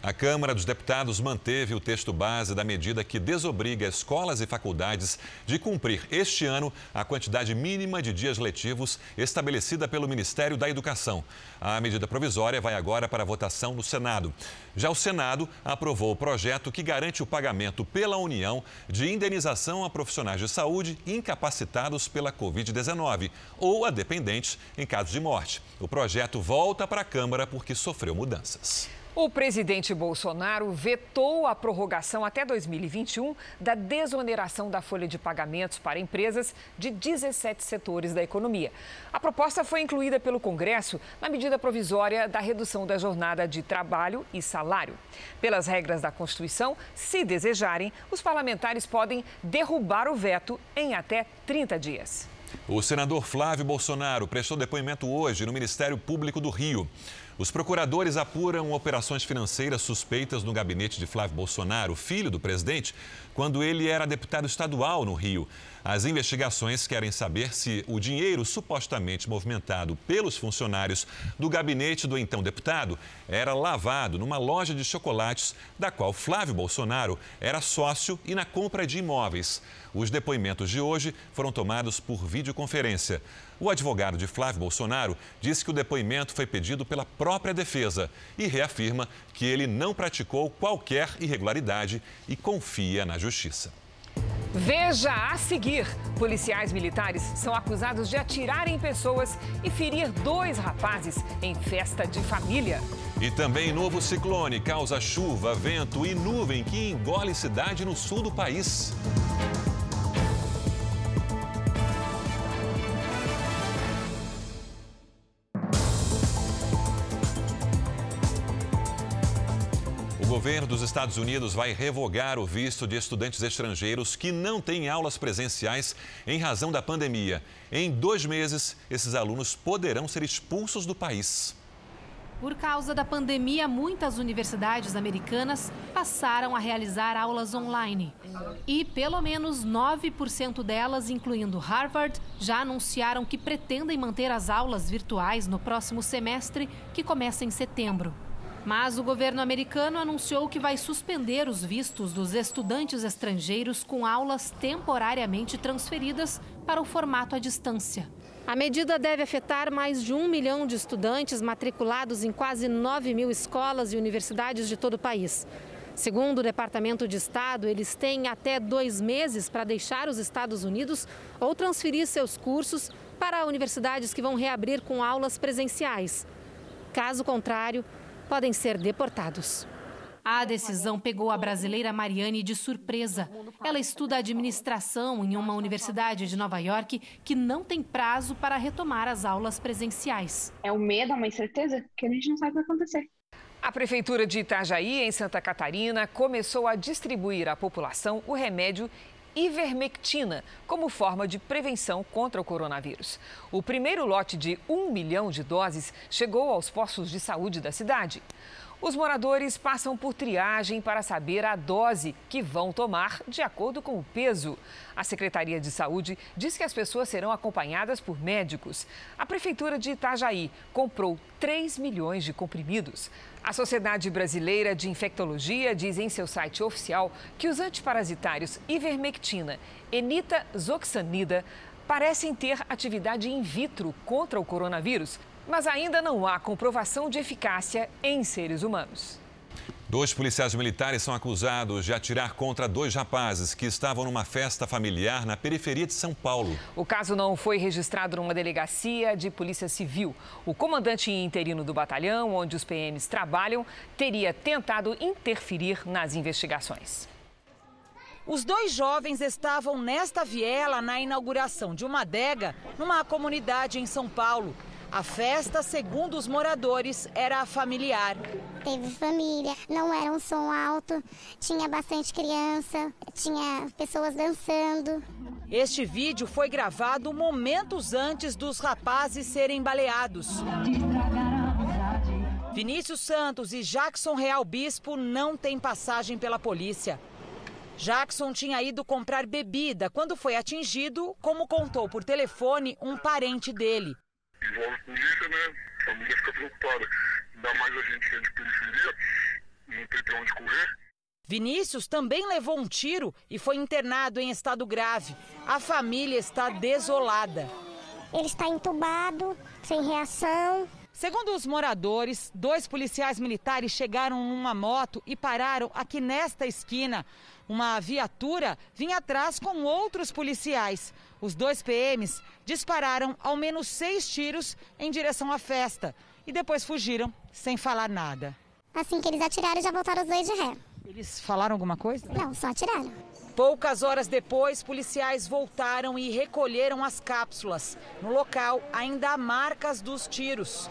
A 0.00 0.12
Câmara 0.12 0.54
dos 0.54 0.64
Deputados 0.64 1.20
manteve 1.20 1.74
o 1.74 1.80
texto 1.80 2.12
base 2.12 2.54
da 2.54 2.62
medida 2.62 3.02
que 3.02 3.18
desobriga 3.18 3.86
escolas 3.86 4.40
e 4.40 4.46
faculdades 4.46 5.18
de 5.44 5.58
cumprir 5.58 6.06
este 6.10 6.46
ano 6.46 6.72
a 6.94 7.04
quantidade 7.04 7.52
mínima 7.52 8.00
de 8.00 8.12
dias 8.12 8.38
letivos 8.38 8.98
estabelecida 9.16 9.88
pelo 9.88 10.08
Ministério 10.08 10.56
da 10.56 10.70
Educação. 10.70 11.24
A 11.60 11.80
medida 11.80 12.06
provisória 12.06 12.60
vai 12.60 12.74
agora 12.74 13.08
para 13.08 13.24
votação 13.24 13.74
no 13.74 13.82
Senado. 13.82 14.32
Já 14.76 14.88
o 14.88 14.94
Senado 14.94 15.48
aprovou 15.64 16.12
o 16.12 16.16
projeto 16.16 16.70
que 16.70 16.82
garante 16.82 17.22
o 17.22 17.26
pagamento 17.26 17.84
pela 17.84 18.16
União 18.16 18.62
de 18.88 19.12
indenização 19.12 19.84
a 19.84 19.90
profissionais 19.90 20.40
de 20.40 20.48
saúde 20.48 20.96
incapacitados 21.06 22.06
pela 22.06 22.32
Covid-19 22.32 23.30
ou 23.58 23.84
a 23.84 23.90
dependentes 23.90 24.58
em 24.76 24.86
caso 24.86 25.10
de 25.10 25.18
morte. 25.18 25.60
O 25.80 25.88
projeto 25.88 26.40
volta 26.40 26.86
para 26.86 27.00
a 27.00 27.04
Câmara 27.04 27.46
porque 27.48 27.74
sofreu 27.74 28.14
mudanças. 28.14 28.88
O 29.20 29.28
presidente 29.28 29.92
Bolsonaro 29.92 30.70
vetou 30.70 31.44
a 31.44 31.52
prorrogação 31.52 32.24
até 32.24 32.44
2021 32.44 33.34
da 33.58 33.74
desoneração 33.74 34.70
da 34.70 34.80
folha 34.80 35.08
de 35.08 35.18
pagamentos 35.18 35.76
para 35.76 35.98
empresas 35.98 36.54
de 36.78 36.88
17 36.88 37.64
setores 37.64 38.14
da 38.14 38.22
economia. 38.22 38.70
A 39.12 39.18
proposta 39.18 39.64
foi 39.64 39.80
incluída 39.80 40.20
pelo 40.20 40.38
Congresso 40.38 41.00
na 41.20 41.28
medida 41.28 41.58
provisória 41.58 42.28
da 42.28 42.38
redução 42.38 42.86
da 42.86 42.96
jornada 42.96 43.48
de 43.48 43.60
trabalho 43.60 44.24
e 44.32 44.40
salário. 44.40 44.94
Pelas 45.40 45.66
regras 45.66 46.00
da 46.00 46.12
Constituição, 46.12 46.76
se 46.94 47.24
desejarem, 47.24 47.92
os 48.12 48.22
parlamentares 48.22 48.86
podem 48.86 49.24
derrubar 49.42 50.06
o 50.06 50.14
veto 50.14 50.60
em 50.76 50.94
até 50.94 51.26
30 51.44 51.76
dias. 51.76 52.28
O 52.66 52.80
senador 52.82 53.24
Flávio 53.24 53.64
Bolsonaro 53.64 54.26
prestou 54.26 54.56
depoimento 54.56 55.08
hoje 55.08 55.44
no 55.44 55.52
Ministério 55.52 55.98
Público 55.98 56.40
do 56.40 56.50
Rio. 56.50 56.88
Os 57.38 57.52
procuradores 57.52 58.16
apuram 58.16 58.72
operações 58.72 59.22
financeiras 59.22 59.80
suspeitas 59.80 60.42
no 60.42 60.52
gabinete 60.52 60.98
de 60.98 61.06
Flávio 61.06 61.36
Bolsonaro, 61.36 61.94
filho 61.94 62.32
do 62.32 62.40
presidente, 62.40 62.92
quando 63.32 63.62
ele 63.62 63.86
era 63.86 64.08
deputado 64.08 64.44
estadual 64.44 65.04
no 65.04 65.14
Rio. 65.14 65.46
As 65.84 66.04
investigações 66.04 66.88
querem 66.88 67.12
saber 67.12 67.54
se 67.54 67.84
o 67.86 68.00
dinheiro 68.00 68.44
supostamente 68.44 69.30
movimentado 69.30 69.96
pelos 70.04 70.36
funcionários 70.36 71.06
do 71.38 71.48
gabinete 71.48 72.08
do 72.08 72.18
então 72.18 72.42
deputado 72.42 72.98
era 73.28 73.54
lavado 73.54 74.18
numa 74.18 74.36
loja 74.36 74.74
de 74.74 74.84
chocolates 74.84 75.54
da 75.78 75.92
qual 75.92 76.12
Flávio 76.12 76.54
Bolsonaro 76.54 77.16
era 77.40 77.60
sócio 77.60 78.18
e 78.24 78.34
na 78.34 78.44
compra 78.44 78.84
de 78.84 78.98
imóveis. 78.98 79.62
Os 79.94 80.10
depoimentos 80.10 80.68
de 80.68 80.80
hoje 80.80 81.14
foram 81.32 81.52
tomados 81.52 82.00
por 82.00 82.26
videoconferência. 82.26 83.22
O 83.60 83.68
advogado 83.70 84.16
de 84.16 84.26
Flávio 84.26 84.60
Bolsonaro 84.60 85.16
disse 85.40 85.64
que 85.64 85.70
o 85.70 85.74
depoimento 85.74 86.32
foi 86.32 86.46
pedido 86.46 86.84
pela 86.84 87.04
própria 87.04 87.52
defesa 87.52 88.08
e 88.36 88.46
reafirma 88.46 89.08
que 89.34 89.44
ele 89.44 89.66
não 89.66 89.92
praticou 89.92 90.48
qualquer 90.48 91.08
irregularidade 91.18 92.00
e 92.28 92.36
confia 92.36 93.04
na 93.04 93.18
justiça. 93.18 93.72
Veja 94.54 95.12
a 95.12 95.36
seguir: 95.36 95.86
policiais 96.18 96.72
militares 96.72 97.22
são 97.36 97.54
acusados 97.54 98.08
de 98.08 98.16
atirar 98.16 98.68
em 98.68 98.78
pessoas 98.78 99.36
e 99.62 99.70
ferir 99.70 100.10
dois 100.10 100.56
rapazes 100.56 101.16
em 101.42 101.54
festa 101.54 102.06
de 102.06 102.20
família. 102.20 102.80
E 103.20 103.30
também 103.30 103.72
novo 103.72 104.00
ciclone 104.00 104.60
causa 104.60 105.00
chuva, 105.00 105.54
vento 105.54 106.06
e 106.06 106.14
nuvem 106.14 106.64
que 106.64 106.90
engole 106.90 107.34
cidade 107.34 107.84
no 107.84 107.94
sul 107.94 108.22
do 108.22 108.30
país. 108.30 108.94
Governo 120.38 120.68
dos 120.68 120.82
Estados 120.82 121.16
Unidos 121.16 121.52
vai 121.52 121.72
revogar 121.72 122.38
o 122.38 122.46
visto 122.46 122.86
de 122.86 122.94
estudantes 122.94 123.42
estrangeiros 123.42 124.14
que 124.14 124.30
não 124.30 124.60
têm 124.60 124.88
aulas 124.88 125.18
presenciais 125.18 125.96
em 126.24 126.38
razão 126.38 126.70
da 126.70 126.80
pandemia. 126.80 127.42
Em 127.72 127.90
dois 127.90 128.24
meses, 128.24 128.76
esses 128.88 129.16
alunos 129.16 129.56
poderão 129.56 130.06
ser 130.06 130.22
expulsos 130.22 130.86
do 130.86 130.94
país. 130.94 131.56
Por 132.40 132.54
causa 132.54 132.94
da 132.94 133.04
pandemia, 133.04 133.66
muitas 133.66 134.16
universidades 134.18 134.94
americanas 134.94 135.72
passaram 135.92 136.54
a 136.54 136.60
realizar 136.60 137.16
aulas 137.16 137.52
online. 137.52 138.14
E 138.64 138.84
pelo 138.84 139.20
menos 139.20 139.66
9% 139.66 140.62
delas, 140.62 141.10
incluindo 141.10 141.58
Harvard, 141.58 142.20
já 142.38 142.60
anunciaram 142.60 143.24
que 143.24 143.36
pretendem 143.36 143.98
manter 143.98 144.30
as 144.30 144.48
aulas 144.48 144.88
virtuais 144.88 145.48
no 145.48 145.58
próximo 145.58 146.00
semestre, 146.00 146.68
que 146.94 147.02
começa 147.02 147.44
em 147.44 147.50
setembro. 147.50 148.14
Mas 148.68 148.98
o 148.98 149.02
governo 149.02 149.40
americano 149.40 149.98
anunciou 149.98 150.46
que 150.46 150.60
vai 150.60 150.76
suspender 150.76 151.48
os 151.48 151.64
vistos 151.64 152.12
dos 152.12 152.34
estudantes 152.34 153.02
estrangeiros 153.02 153.82
com 153.82 154.04
aulas 154.04 154.50
temporariamente 154.60 155.56
transferidas 155.56 156.38
para 156.66 156.78
o 156.78 156.84
formato 156.84 157.34
à 157.34 157.38
distância. 157.38 158.06
A 158.46 158.54
medida 158.54 158.98
deve 158.98 159.22
afetar 159.22 159.72
mais 159.72 160.04
de 160.04 160.12
um 160.12 160.28
milhão 160.28 160.66
de 160.66 160.74
estudantes 160.74 161.40
matriculados 161.40 162.22
em 162.22 162.30
quase 162.30 162.68
9 162.68 163.14
mil 163.14 163.30
escolas 163.30 163.94
e 163.94 163.96
universidades 163.96 164.68
de 164.68 164.76
todo 164.76 164.94
o 164.94 164.98
país. 164.98 165.46
Segundo 165.94 166.40
o 166.40 166.42
Departamento 166.42 167.08
de 167.08 167.16
Estado, 167.16 167.66
eles 167.66 167.94
têm 167.94 168.28
até 168.28 168.60
dois 168.60 169.00
meses 169.00 169.48
para 169.48 169.64
deixar 169.64 170.10
os 170.10 170.18
Estados 170.18 170.62
Unidos 170.62 171.08
ou 171.40 171.54
transferir 171.54 172.06
seus 172.06 172.36
cursos 172.36 172.90
para 173.18 173.46
universidades 173.46 174.12
que 174.12 174.20
vão 174.20 174.34
reabrir 174.34 174.82
com 174.82 175.02
aulas 175.02 175.38
presenciais. 175.38 176.26
Caso 176.92 177.24
contrário, 177.24 177.84
podem 178.28 178.52
ser 178.52 178.76
deportados. 178.78 179.66
A 180.24 180.44
decisão 180.44 181.00
pegou 181.00 181.30
a 181.30 181.38
brasileira 181.38 181.90
Mariane 181.90 182.42
de 182.42 182.54
surpresa. 182.54 183.30
Ela 183.64 183.78
estuda 183.78 184.18
administração 184.18 185.24
em 185.24 185.36
uma 185.36 185.54
universidade 185.54 186.26
de 186.26 186.36
Nova 186.36 186.58
York 186.58 187.00
que 187.24 187.34
não 187.34 187.64
tem 187.64 187.82
prazo 187.82 188.34
para 188.34 188.58
retomar 188.58 189.08
as 189.08 189.24
aulas 189.24 189.58
presenciais. 189.58 190.52
É 190.62 190.70
o 190.70 190.78
medo, 190.78 191.12
é 191.12 191.14
uma 191.14 191.26
incerteza 191.26 191.82
que 191.96 192.06
a 192.06 192.10
gente 192.10 192.28
não 192.28 192.36
sabe 192.36 192.50
o 192.50 192.52
que 192.52 192.56
vai 192.56 192.64
acontecer. 192.64 193.08
A 193.60 193.72
Prefeitura 193.72 194.26
de 194.26 194.40
Itajaí, 194.40 195.02
em 195.02 195.10
Santa 195.10 195.40
Catarina, 195.40 196.06
começou 196.06 196.66
a 196.66 196.76
distribuir 196.76 197.48
à 197.48 197.56
população 197.56 198.22
o 198.26 198.34
remédio 198.34 198.90
ivermectina 199.46 200.42
como 200.66 200.88
forma 200.88 201.28
de 201.28 201.38
prevenção 201.38 202.02
contra 202.02 202.40
o 202.40 202.44
coronavírus. 202.44 203.20
O 203.52 203.62
primeiro 203.62 204.04
lote 204.04 204.36
de 204.36 204.58
um 204.68 204.90
milhão 204.90 205.30
de 205.30 205.42
doses 205.42 205.92
chegou 206.10 206.50
aos 206.50 206.68
postos 206.68 207.10
de 207.10 207.20
saúde 207.20 207.60
da 207.60 207.70
cidade. 207.70 208.22
Os 208.80 208.94
moradores 208.94 209.58
passam 209.58 209.96
por 209.96 210.14
triagem 210.14 210.80
para 210.80 211.02
saber 211.02 211.44
a 211.44 211.56
dose 211.56 212.14
que 212.28 212.40
vão 212.40 212.72
tomar 212.72 213.20
de 213.26 213.42
acordo 213.42 213.82
com 213.82 213.98
o 213.98 214.04
peso. 214.14 214.56
A 214.94 215.02
Secretaria 215.02 215.60
de 215.60 215.68
Saúde 215.68 216.16
diz 216.36 216.56
que 216.56 216.62
as 216.62 216.72
pessoas 216.72 217.08
serão 217.08 217.32
acompanhadas 217.32 217.98
por 217.98 218.20
médicos. 218.20 218.86
A 219.18 219.26
Prefeitura 219.26 219.80
de 219.80 219.90
Itajaí 219.90 220.48
comprou 220.72 221.18
3 221.40 221.76
milhões 221.76 222.22
de 222.22 222.32
comprimidos. 222.32 223.10
A 223.48 223.52
Sociedade 223.54 224.10
Brasileira 224.10 224.74
de 224.74 224.90
Infectologia 224.90 225.74
diz 225.74 225.98
em 225.98 226.10
seu 226.10 226.26
site 226.26 226.62
oficial 226.62 227.10
que 227.38 227.48
os 227.48 227.58
antiparasitários 227.58 228.60
ivermectina, 228.68 229.58
enitazoxanida, 229.90 231.42
parecem 231.86 232.34
ter 232.34 232.60
atividade 232.68 233.30
in 233.30 233.40
vitro 233.40 233.94
contra 234.04 234.38
o 234.38 234.44
coronavírus, 234.44 235.18
mas 235.48 235.66
ainda 235.66 236.02
não 236.02 236.26
há 236.26 236.38
comprovação 236.38 237.08
de 237.08 237.18
eficácia 237.18 237.88
em 238.02 238.22
seres 238.22 238.62
humanos. 238.62 239.18
Dois 239.90 240.12
policiais 240.12 240.54
militares 240.54 241.02
são 241.02 241.14
acusados 241.14 241.82
de 241.82 241.94
atirar 241.94 242.34
contra 242.34 242.68
dois 242.68 242.94
rapazes 242.94 243.54
que 243.54 243.64
estavam 243.64 244.04
numa 244.04 244.22
festa 244.22 244.66
familiar 244.66 245.24
na 245.24 245.34
periferia 245.34 245.86
de 245.86 245.94
São 245.94 246.12
Paulo. 246.12 246.58
O 246.76 246.84
caso 246.84 247.16
não 247.16 247.34
foi 247.34 247.56
registrado 247.56 248.18
numa 248.18 248.34
delegacia 248.34 249.16
de 249.16 249.30
polícia 249.30 249.66
civil. 249.66 250.14
O 250.44 250.52
comandante 250.52 251.10
interino 251.10 251.64
do 251.64 251.72
batalhão, 251.72 252.34
onde 252.34 252.54
os 252.54 252.64
PMs 252.64 253.06
trabalham, 253.06 253.64
teria 253.96 254.34
tentado 254.34 254.94
interferir 255.00 255.80
nas 255.88 256.14
investigações. 256.14 257.08
Os 258.26 258.44
dois 258.44 258.72
jovens 258.72 259.22
estavam 259.22 259.78
nesta 259.78 260.22
viela 260.22 260.82
na 260.82 261.00
inauguração 261.00 261.74
de 261.74 261.86
uma 261.86 262.02
adega 262.02 262.54
numa 262.78 263.02
comunidade 263.02 263.78
em 263.78 263.86
São 263.86 264.06
Paulo. 264.06 264.54
A 264.90 265.02
festa, 265.02 265.62
segundo 265.62 266.16
os 266.16 266.26
moradores, 266.26 267.06
era 267.14 267.44
familiar. 267.44 268.16
Teve 268.64 268.90
família, 268.90 269.54
não 269.68 269.92
era 269.92 270.10
um 270.10 270.18
som 270.18 270.50
alto, 270.50 271.02
tinha 271.38 271.68
bastante 271.68 272.12
criança, 272.12 272.90
tinha 273.12 273.68
pessoas 273.76 274.14
dançando. 274.14 275.02
Este 275.50 275.84
vídeo 275.84 276.26
foi 276.26 276.48
gravado 276.48 277.12
momentos 277.12 277.92
antes 277.92 278.34
dos 278.34 278.60
rapazes 278.60 279.26
serem 279.26 279.62
baleados. 279.62 280.28
Vinícius 282.54 283.00
Santos 283.00 283.52
e 283.52 283.62
Jackson 283.62 284.14
Real 284.14 284.42
Bispo 284.42 284.96
não 284.96 285.36
têm 285.36 285.58
passagem 285.58 286.16
pela 286.16 286.38
polícia. 286.38 286.98
Jackson 287.76 288.32
tinha 288.32 288.60
ido 288.62 288.84
comprar 288.84 289.26
bebida 289.26 289.90
quando 289.90 290.16
foi 290.16 290.34
atingido, 290.34 291.14
como 291.20 291.46
contou 291.46 291.88
por 291.88 292.02
telefone 292.02 292.76
um 292.80 292.96
parente 292.96 293.52
dele 293.52 293.94
envolve 294.46 294.82
polícia, 294.84 295.28
né? 295.28 295.54
A 295.80 295.84
família 295.84 296.16
fica 296.16 296.32
preocupada. 296.32 296.88
Ainda 297.34 297.54
mais 297.54 297.76
a 297.76 297.82
gente 297.82 298.10
que 298.10 298.16
é 298.16 298.20
de 298.20 298.32
periferia, 298.32 298.94
não 299.68 299.86
tem 299.86 300.02
pra 300.04 300.20
onde 300.20 300.34
correr. 300.34 300.68
Vinícius 301.26 301.86
também 301.86 302.26
levou 302.26 302.58
um 302.58 302.66
tiro 302.66 303.14
e 303.28 303.38
foi 303.38 303.56
internado 303.56 304.18
em 304.18 304.30
estado 304.30 304.64
grave. 304.64 305.14
A 305.46 305.60
família 305.60 306.18
está 306.18 306.48
desolada. 306.48 307.48
Ele 308.12 308.26
está 308.26 308.48
entubado, 308.48 309.36
sem 309.62 309.86
reação. 309.86 310.66
Segundo 310.90 311.34
os 311.34 311.46
moradores, 311.46 312.32
dois 312.34 312.66
policiais 312.66 313.20
militares 313.20 313.70
chegaram 313.70 314.16
numa 314.16 314.54
moto 314.54 315.02
e 315.06 315.14
pararam 315.14 315.70
aqui 315.74 316.00
nesta 316.00 316.46
esquina. 316.46 317.04
Uma 317.46 317.78
viatura 317.78 318.58
vinha 318.74 318.96
atrás 318.96 319.38
com 319.38 319.62
outros 319.64 320.10
policiais. 320.10 320.92
Os 321.20 321.34
dois 321.34 321.62
PMs 321.62 322.22
dispararam 322.44 323.16
ao 323.20 323.36
menos 323.36 323.66
seis 323.66 324.08
tiros 324.08 324.56
em 324.78 324.90
direção 324.90 325.32
à 325.32 325.38
festa 325.38 325.94
e 326.26 326.32
depois 326.32 326.64
fugiram 326.64 327.12
sem 327.32 327.56
falar 327.56 327.88
nada. 327.88 328.36
Assim 328.74 329.00
que 329.00 329.08
eles 329.08 329.20
atiraram, 329.20 329.60
já 329.60 329.72
voltaram 329.72 330.02
os 330.02 330.08
dois 330.08 330.26
de 330.28 330.34
ré. 330.34 330.56
Eles 330.86 331.20
falaram 331.20 331.54
alguma 331.54 331.76
coisa? 331.76 332.06
Não, 332.12 332.32
só 332.32 332.48
atiraram. 332.48 332.92
Poucas 333.34 333.82
horas 333.82 334.06
depois, 334.06 334.62
policiais 334.62 335.26
voltaram 335.28 335.98
e 335.98 336.10
recolheram 336.10 336.82
as 336.84 337.00
cápsulas. 337.00 337.76
No 338.02 338.12
local, 338.12 338.62
ainda 338.72 339.10
há 339.10 339.18
marcas 339.18 339.80
dos 339.80 340.06
tiros. 340.06 340.70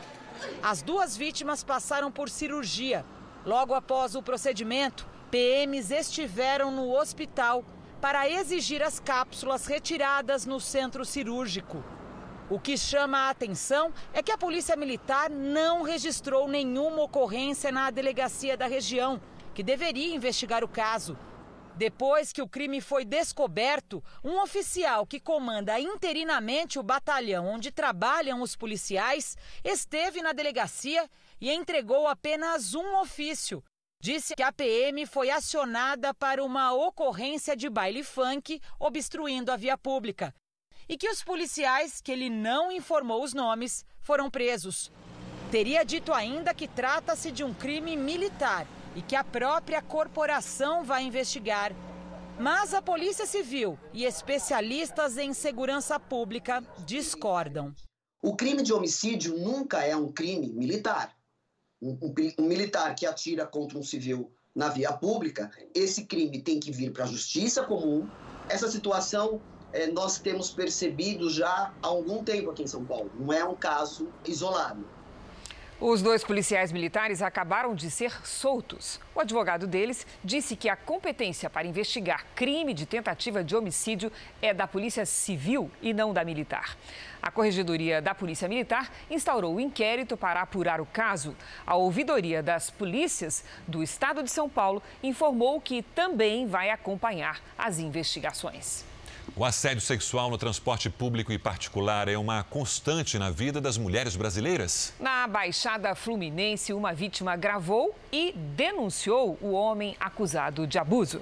As 0.62 0.82
duas 0.82 1.16
vítimas 1.16 1.64
passaram 1.64 2.12
por 2.12 2.30
cirurgia. 2.30 3.06
Logo 3.46 3.74
após 3.74 4.16
o 4.16 4.22
procedimento, 4.22 5.08
PMs 5.32 5.92
estiveram 5.92 6.72
no 6.72 6.98
hospital 6.98 7.64
para 8.02 8.30
exigir 8.30 8.84
as 8.84 9.00
cápsulas 9.00 9.66
retiradas 9.66 10.46
no 10.46 10.60
centro 10.60 11.04
cirúrgico. 11.04 11.84
O 12.50 12.60
que 12.60 12.78
chama 12.78 13.18
a 13.18 13.30
atenção 13.30 13.92
é 14.14 14.24
que 14.24 14.32
a 14.32 14.38
Polícia 14.38 14.76
Militar 14.76 15.30
não 15.30 15.82
registrou 15.82 16.48
nenhuma 16.48 17.02
ocorrência 17.04 17.72
na 17.72 17.92
delegacia 17.92 18.56
da 18.56 18.68
região, 18.68 19.22
que 19.54 19.62
deveria 19.62 20.16
investigar 20.16 20.64
o 20.64 20.68
caso. 20.68 21.18
Depois 21.76 22.32
que 22.32 22.42
o 22.42 22.48
crime 22.48 22.80
foi 22.80 23.04
descoberto, 23.04 24.04
um 24.24 24.42
oficial 24.42 25.06
que 25.06 25.20
comanda 25.20 25.80
interinamente 25.80 26.80
o 26.80 26.84
batalhão 26.84 27.48
onde 27.48 27.70
trabalham 27.70 28.42
os 28.42 28.56
policiais 28.56 29.38
esteve 29.64 30.22
na 30.22 30.32
delegacia 30.32 31.08
e 31.40 31.52
entregou 31.52 32.08
apenas 32.08 32.74
um 32.74 32.96
ofício, 33.00 33.64
disse 34.00 34.36
que 34.36 34.44
a 34.44 34.52
PM 34.52 35.06
foi 35.06 35.30
acionada 35.30 36.14
para 36.14 36.44
uma 36.44 36.74
ocorrência 36.74 37.56
de 37.56 37.70
baile 37.70 38.04
funk 38.04 38.62
obstruindo 38.80 39.52
a 39.52 39.58
via 39.58 39.78
pública 39.78 40.34
e 40.88 40.98
que 40.98 41.10
os 41.10 41.24
policiais, 41.24 42.00
que 42.00 42.12
ele 42.12 42.30
não 42.30 42.72
informou 42.72 43.24
os 43.24 43.34
nomes, 43.34 43.86
foram 44.00 44.30
presos. 44.30 44.92
Teria 45.52 45.84
dito 45.84 46.14
ainda 46.14 46.54
que 46.54 46.68
trata-se 46.68 47.32
de 47.32 47.44
um 47.44 47.54
crime 47.54 47.98
militar 47.98 48.66
e 48.96 49.02
que 49.02 49.16
a 49.16 49.24
própria 49.24 49.82
corporação 49.82 50.84
vai 50.84 51.04
investigar. 51.04 51.74
Mas 52.40 52.74
a 52.74 52.82
Polícia 52.82 53.26
Civil 53.26 53.78
e 53.94 54.06
especialistas 54.06 55.18
em 55.18 55.34
segurança 55.34 56.00
pública 56.00 56.64
discordam. 56.86 57.74
O 58.22 58.36
crime 58.36 58.62
de 58.62 58.74
homicídio 58.74 59.38
nunca 59.38 59.84
é 59.84 59.96
um 59.96 60.12
crime 60.12 60.48
militar 60.48 61.17
um, 61.82 61.98
um, 62.40 62.44
militar 62.44 62.96
que 62.96 63.06
atira 63.06 63.46
contra 63.46 63.78
um 63.78 63.84
civil 63.84 64.32
na 64.56 64.70
via 64.70 64.92
pública, 64.92 65.52
esse 65.76 66.06
crime 66.06 66.42
tem 66.42 66.60
que 66.60 66.72
vir 66.72 66.92
para 66.92 67.04
a 67.04 67.08
justiça 67.08 67.64
comum. 67.64 68.08
Essa 68.50 68.70
situação 68.70 69.40
é, 69.72 69.88
nós 69.88 70.18
temos 70.18 70.50
percebido 70.50 71.30
já 71.30 71.72
há 71.82 71.88
algum 71.88 72.24
tempo 72.24 72.50
aqui 72.50 72.64
em 72.64 72.68
São 72.68 72.84
Paulo, 72.84 73.12
não 73.20 73.32
é 73.32 73.44
um 73.44 73.56
caso 73.56 74.08
isolado. 74.26 74.97
Os 75.80 76.02
dois 76.02 76.24
policiais 76.24 76.72
militares 76.72 77.22
acabaram 77.22 77.76
de 77.76 77.92
ser 77.92 78.26
soltos. 78.26 79.00
O 79.14 79.20
advogado 79.20 79.68
deles 79.68 80.08
disse 80.24 80.56
que 80.56 80.68
a 80.68 80.76
competência 80.76 81.52
para 81.52 81.68
investigar 81.68 82.26
crime 82.34 82.74
de 82.74 82.88
tentativa 82.88 83.44
de 83.44 83.56
homicídio 83.56 84.12
é 84.42 84.56
da 84.56 84.66
Polícia 84.66 85.06
Civil 85.06 85.70
e 85.80 85.94
não 85.94 86.12
da 86.12 86.26
Militar. 86.26 86.76
A 87.22 87.30
Corregedoria 87.30 88.02
da 88.02 88.16
Polícia 88.16 88.50
Militar 88.50 88.92
instaurou 89.08 89.54
o 89.54 89.58
um 89.58 89.60
inquérito 89.60 90.18
para 90.18 90.42
apurar 90.42 90.82
o 90.82 90.86
caso. 90.88 91.36
A 91.64 91.76
Ouvidoria 91.76 92.42
das 92.42 92.72
Polícias 92.72 93.46
do 93.68 93.84
Estado 93.84 94.24
de 94.24 94.32
São 94.32 94.50
Paulo 94.50 94.82
informou 95.04 95.62
que 95.62 95.84
também 95.84 96.48
vai 96.48 96.72
acompanhar 96.72 97.40
as 97.56 97.78
investigações. 97.78 98.87
O 99.40 99.46
assédio 99.46 99.82
sexual 99.82 100.32
no 100.32 100.38
transporte 100.40 100.90
público 100.90 101.32
e 101.32 101.38
particular 101.38 102.08
é 102.08 102.18
uma 102.18 102.44
constante 102.44 103.20
na 103.20 103.30
vida 103.30 103.62
das 103.62 103.78
mulheres 103.78 104.16
brasileiras? 104.16 104.96
Na 105.00 105.28
Baixada 105.28 105.94
Fluminense, 105.94 106.74
uma 106.74 106.92
vítima 106.92 107.36
gravou 107.36 107.96
e 108.12 108.32
denunciou 108.32 109.38
o 109.40 109.52
homem 109.52 109.96
acusado 110.00 110.66
de 110.66 110.80
abuso. 110.80 111.22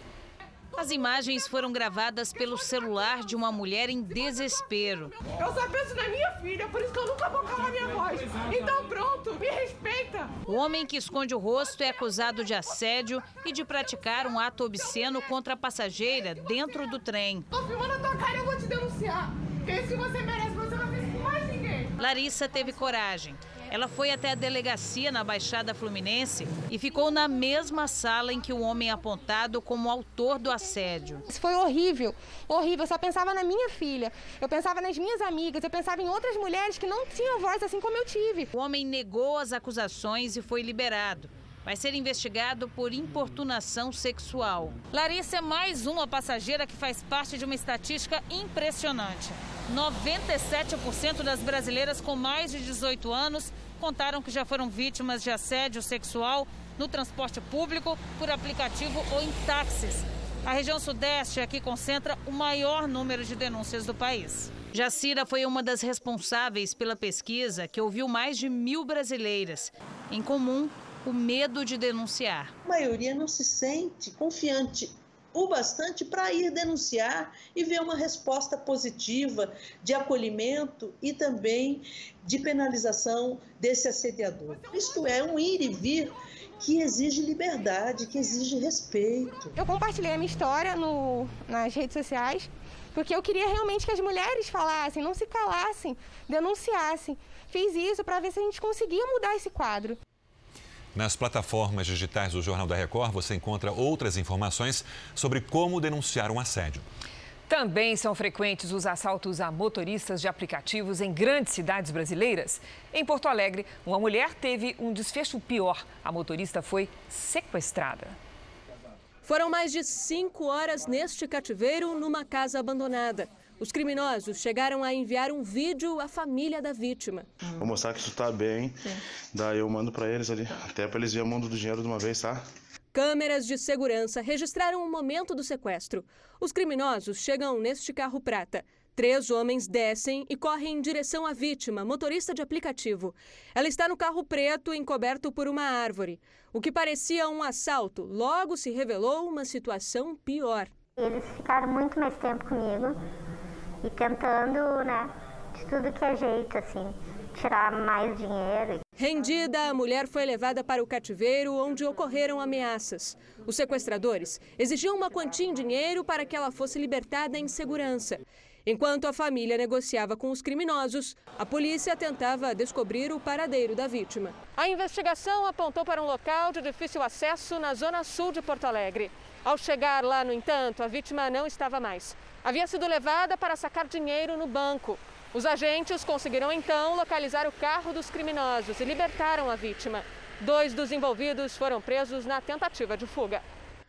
As 0.78 0.92
imagens 0.92 1.48
foram 1.48 1.72
gravadas 1.72 2.34
pelo 2.34 2.58
celular 2.58 3.24
de 3.24 3.36
uma 3.36 3.52
mulher 3.52 3.90
em 3.90 4.02
desespero. 4.02 5.10
Eu 5.40 5.54
só 5.54 5.70
penso 5.70 5.96
na 5.96 6.08
minha 6.10 6.32
filha, 6.42 6.68
por 6.68 6.82
isso 6.82 6.92
que 6.92 7.00
eu 7.00 7.08
nunca 7.08 7.30
vou 7.30 7.42
calar 7.44 7.72
minha 7.72 7.88
voz. 7.88 8.22
Então 8.52 8.86
pronto, 8.86 9.34
me 9.36 9.48
respeita. 9.48 10.30
O 10.46 10.54
homem 10.54 10.86
que 10.86 10.98
esconde 10.98 11.34
o 11.34 11.40
rosto 11.40 11.82
é 11.82 11.90
acusado 11.90 12.44
de 12.44 12.54
assédio 12.54 13.24
e 13.46 13.54
de 13.54 13.64
praticar 13.64 14.28
um 14.28 14.38
ato 14.38 14.66
obsceno 14.66 15.22
contra 15.22 15.54
a 15.54 15.58
passageira 15.58 16.36
dentro 16.36 16.90
do 16.90 17.00
trem. 17.00 17.42
Tô 17.50 17.66
filmando 17.66 17.94
a 17.94 18.00
tua 18.00 18.16
cara, 18.18 18.38
eu 18.38 18.46
vou 18.46 18.58
te 18.58 18.68
denunciar. 18.68 19.32
Porque 19.58 19.82
se 19.88 19.96
você 19.96 20.22
merece, 20.22 20.56
você 20.56 20.76
não 20.76 20.88
fez 20.90 21.12
com 21.12 21.20
mais 21.20 21.48
ninguém. 21.48 21.90
Larissa 21.98 22.48
teve 22.50 22.74
coragem. 22.74 23.36
Ela 23.70 23.88
foi 23.88 24.12
até 24.12 24.32
a 24.32 24.36
delegacia 24.36 25.12
na 25.12 25.24
Baixada 25.24 25.74
Fluminense 25.74 26.48
e 26.70 26.78
ficou 26.78 27.12
na 27.12 27.28
mesma 27.28 27.88
sala 27.88 28.32
em 28.32 28.40
que 28.40 28.54
o 28.54 28.62
homem 28.62 28.90
apontado 28.90 29.62
como 29.62 29.90
autor 29.90 30.40
do 30.40 30.52
assédio. 30.52 31.22
Isso 31.28 31.42
foi 31.42 31.56
horrível, 31.56 32.14
horrível. 32.48 32.84
Eu 32.84 32.88
só 32.88 32.98
pensava 32.98 33.34
na 33.34 33.44
minha 33.44 33.70
filha, 33.70 34.12
eu 34.40 34.48
pensava 34.48 34.82
nas 34.82 34.98
minhas 34.98 35.22
amigas, 35.22 35.64
eu 35.64 35.70
pensava 35.70 36.02
em 36.02 36.08
outras 36.08 36.36
mulheres 36.38 36.78
que 36.78 36.88
não 36.88 37.06
tinham 37.08 37.40
voz 37.40 37.62
assim 37.64 37.80
como 37.80 37.98
eu 37.98 38.06
tive. 38.06 38.48
O 38.54 38.58
homem 38.58 38.86
negou 38.86 39.38
as 39.38 39.52
acusações 39.52 40.36
e 40.36 40.42
foi 40.42 40.62
liberado. 40.62 41.30
Vai 41.66 41.76
ser 41.76 41.96
investigado 41.96 42.70
por 42.70 42.94
importunação 42.94 43.92
sexual. 43.92 44.72
Larissa 44.94 45.38
é 45.38 45.42
mais 45.42 45.88
uma 45.88 46.08
passageira 46.08 46.68
que 46.68 46.76
faz 46.76 47.02
parte 47.10 47.40
de 47.40 47.44
uma 47.44 47.56
estatística 47.56 48.24
impressionante. 48.30 49.32
97% 49.74 51.24
das 51.24 51.40
brasileiras 51.40 52.00
com 52.00 52.16
mais 52.16 52.52
de 52.52 52.60
18 52.60 53.12
anos 53.12 53.52
contaram 53.82 54.22
que 54.22 54.30
já 54.30 54.46
foram 54.46 54.70
vítimas 54.70 55.24
de 55.24 55.32
assédio 55.32 55.82
sexual 55.82 56.48
no 56.78 56.88
transporte 56.88 57.42
público, 57.42 57.98
por 58.20 58.30
aplicativo 58.30 59.04
ou 59.12 59.22
em 59.24 59.32
táxis. 59.48 60.06
A 60.46 60.54
região 60.54 60.80
Sudeste 60.80 61.40
é 61.40 61.48
que 61.48 61.60
concentra 61.60 62.16
o 62.28 62.32
maior 62.32 62.88
número 62.88 63.26
de 63.26 63.36
denúncias 63.36 63.86
do 63.86 63.96
país. 63.96 64.52
Jacira 64.72 65.26
foi 65.26 65.46
uma 65.46 65.64
das 65.64 65.82
responsáveis 65.82 66.74
pela 66.74 66.96
pesquisa 66.96 67.68
que 67.68 67.82
ouviu 67.82 68.08
mais 68.08 68.38
de 68.38 68.50
mil 68.50 68.86
brasileiras. 68.86 69.72
Em 70.12 70.22
comum, 70.22 70.70
o 71.06 71.14
medo 71.14 71.64
de 71.64 71.78
denunciar. 71.78 72.54
A 72.66 72.68
maioria 72.68 73.14
não 73.14 73.28
se 73.28 73.44
sente 73.44 74.12
confiante 74.12 74.92
o 75.34 75.48
bastante 75.48 76.06
para 76.06 76.32
ir 76.32 76.50
denunciar 76.50 77.34
e 77.54 77.64
ver 77.66 77.82
uma 77.82 77.96
resposta 77.96 78.58
positiva 78.58 79.54
de 79.84 79.94
acolhimento 79.94 80.94
e 81.02 81.12
também 81.12 81.82
de 82.26 82.40
penalização 82.40 83.38
desse 83.60 83.88
assediador. 83.88 84.58
Isto 84.74 85.06
é 85.06 85.22
um 85.22 85.38
ir 85.38 85.62
e 85.62 85.70
vir 85.70 86.12
que 86.58 86.82
exige 86.82 87.22
liberdade, 87.22 88.08
que 88.08 88.18
exige 88.18 88.58
respeito. 88.60 89.52
Eu 89.58 89.66
compartilhei 89.66 90.14
a 90.14 90.18
minha 90.18 90.30
história 90.30 90.74
no, 90.76 91.28
nas 91.50 91.74
redes 91.76 91.94
sociais 91.94 92.50
porque 92.96 93.14
eu 93.14 93.22
queria 93.22 93.50
realmente 93.50 93.86
que 93.86 93.92
as 93.92 94.00
mulheres 94.00 94.48
falassem, 94.48 95.04
não 95.04 95.14
se 95.14 95.28
calassem, 95.28 95.98
denunciassem. 96.30 97.18
Fiz 97.50 97.76
isso 97.76 98.06
para 98.06 98.22
ver 98.22 98.32
se 98.32 98.40
a 98.40 98.44
gente 98.44 98.62
conseguia 98.62 99.06
mudar 99.06 99.36
esse 99.36 99.50
quadro. 99.50 99.98
Nas 100.96 101.14
plataformas 101.14 101.86
digitais 101.86 102.32
do 102.32 102.42
Jornal 102.42 102.66
da 102.66 102.76
Record, 102.76 103.12
você 103.12 103.36
encontra 103.36 103.70
outras 103.70 104.16
informações 104.16 104.86
sobre 105.14 105.42
como 105.42 105.82
denunciar 105.82 106.32
um 106.32 106.40
assédio. 106.40 106.82
Também 107.50 107.98
são 107.98 108.16
frequentes 108.16 108.72
os 108.72 108.88
assaltos 108.88 109.42
a 109.42 109.52
motoristas 109.52 110.22
de 110.22 110.28
aplicativos 110.28 111.02
em 111.02 111.12
grandes 111.14 111.54
cidades 111.54 111.92
brasileiras. 111.92 112.62
Em 112.94 113.06
Porto 113.06 113.28
Alegre, 113.28 113.66
uma 113.86 114.00
mulher 114.00 114.34
teve 114.34 114.74
um 114.80 114.94
desfecho 114.94 115.40
pior. 115.40 115.86
A 116.04 116.12
motorista 116.14 116.62
foi 116.62 116.90
sequestrada. 117.10 118.08
Foram 119.22 119.50
mais 119.50 119.72
de 119.72 119.84
cinco 119.84 120.46
horas 120.46 120.88
neste 120.88 121.28
cativeiro, 121.28 122.00
numa 122.00 122.24
casa 122.24 122.60
abandonada. 122.60 123.28
Os 123.58 123.72
criminosos 123.72 124.38
chegaram 124.40 124.84
a 124.84 124.94
enviar 124.94 125.32
um 125.32 125.42
vídeo 125.42 126.00
à 126.02 126.10
família 126.10 126.62
da 126.62 126.74
vítima. 126.74 127.26
Vou 127.58 127.66
mostrar 127.66 127.94
que 127.94 128.00
isso 128.00 128.14
tá 128.14 128.30
bem. 128.30 128.74
Sim. 128.76 128.90
Daí 129.34 129.60
eu 129.60 129.70
mando 129.70 129.94
para 129.94 130.10
eles 130.10 130.30
ali, 130.30 130.46
até 130.70 130.86
para 130.88 131.00
eles 131.00 131.14
verem 131.14 131.26
o 131.26 131.32
mundo 131.32 131.48
do 131.48 131.56
dinheiro 131.56 131.82
de 131.82 131.88
uma 131.88 131.98
vez, 131.98 132.20
tá? 132.20 132.44
Câmeras 132.92 133.46
de 133.46 133.58
segurança 133.58 134.22
registraram 134.22 134.86
o 134.86 134.92
momento 134.92 135.34
do 135.34 135.44
sequestro. 135.44 136.04
Os 136.40 136.52
criminosos 136.52 137.18
chegam 137.18 137.58
neste 137.60 137.94
carro 137.94 138.20
prata. 138.20 138.64
Três 138.94 139.30
homens 139.30 139.68
descem 139.68 140.26
e 140.30 140.36
correm 140.36 140.78
em 140.78 140.82
direção 140.82 141.26
à 141.26 141.34
vítima, 141.34 141.86
motorista 141.86 142.34
de 142.34 142.42
aplicativo. 142.42 143.16
Ela 143.54 143.70
está 143.70 143.88
no 143.88 143.98
carro 143.98 144.24
preto, 144.24 144.74
encoberto 144.74 145.32
por 145.32 145.48
uma 145.48 145.64
árvore. 145.64 146.20
O 146.52 146.60
que 146.60 146.72
parecia 146.72 147.28
um 147.30 147.42
assalto 147.42 148.04
logo 148.04 148.58
se 148.58 148.70
revelou 148.72 149.28
uma 149.30 149.46
situação 149.46 150.16
pior. 150.16 150.68
Eles 150.98 151.26
ficaram 151.36 151.68
muito 151.68 152.00
mais 152.00 152.16
tempo 152.20 152.46
comigo 152.46 152.96
e 153.86 153.90
tentando, 153.92 154.84
né, 154.84 155.10
de 155.54 155.66
tudo 155.68 155.94
que 155.94 156.04
é 156.04 156.16
jeito, 156.16 156.58
assim, 156.58 156.94
tirar 157.36 157.72
mais 157.72 158.18
dinheiro. 158.18 158.80
Rendida, 158.96 159.70
a 159.70 159.74
mulher 159.74 160.08
foi 160.08 160.26
levada 160.26 160.64
para 160.64 160.82
o 160.82 160.88
cativeiro, 160.88 161.54
onde 161.54 161.86
ocorreram 161.86 162.40
ameaças. 162.40 163.18
Os 163.46 163.56
sequestradores 163.56 164.40
exigiam 164.58 164.96
uma 164.96 165.12
quantia 165.12 165.46
em 165.46 165.54
dinheiro 165.54 166.04
para 166.04 166.26
que 166.26 166.36
ela 166.36 166.52
fosse 166.52 166.80
libertada 166.80 167.38
em 167.38 167.48
segurança. 167.48 168.20
Enquanto 168.66 169.06
a 169.06 169.14
família 169.14 169.58
negociava 169.58 170.18
com 170.18 170.32
os 170.32 170.42
criminosos, 170.42 171.16
a 171.38 171.46
polícia 171.46 171.96
tentava 171.96 172.56
descobrir 172.56 173.12
o 173.12 173.20
paradeiro 173.20 173.76
da 173.76 173.86
vítima. 173.86 174.34
A 174.58 174.68
investigação 174.68 175.46
apontou 175.46 175.86
para 175.86 176.02
um 176.02 176.08
local 176.08 176.52
de 176.52 176.62
difícil 176.62 177.04
acesso 177.04 177.60
na 177.60 177.76
zona 177.76 178.04
sul 178.04 178.32
de 178.32 178.42
Porto 178.42 178.66
Alegre. 178.66 179.12
Ao 179.46 179.60
chegar 179.60 180.04
lá, 180.04 180.24
no 180.24 180.34
entanto, 180.34 180.82
a 180.82 180.88
vítima 180.88 181.30
não 181.30 181.46
estava 181.46 181.80
mais. 181.80 182.18
Havia 182.44 182.66
sido 182.66 182.88
levada 182.88 183.38
para 183.38 183.56
sacar 183.56 183.88
dinheiro 183.88 184.36
no 184.36 184.48
banco. 184.48 184.98
Os 185.36 185.46
agentes 185.46 186.04
conseguiram 186.04 186.52
então 186.52 186.96
localizar 186.96 187.48
o 187.48 187.52
carro 187.52 187.94
dos 187.94 188.10
criminosos 188.10 188.80
e 188.80 188.84
libertaram 188.84 189.48
a 189.52 189.56
vítima. 189.56 190.04
Dois 190.42 190.74
dos 190.74 190.92
envolvidos 190.92 191.56
foram 191.56 191.80
presos 191.80 192.26
na 192.26 192.42
tentativa 192.42 192.98
de 192.98 193.06
fuga. 193.06 193.40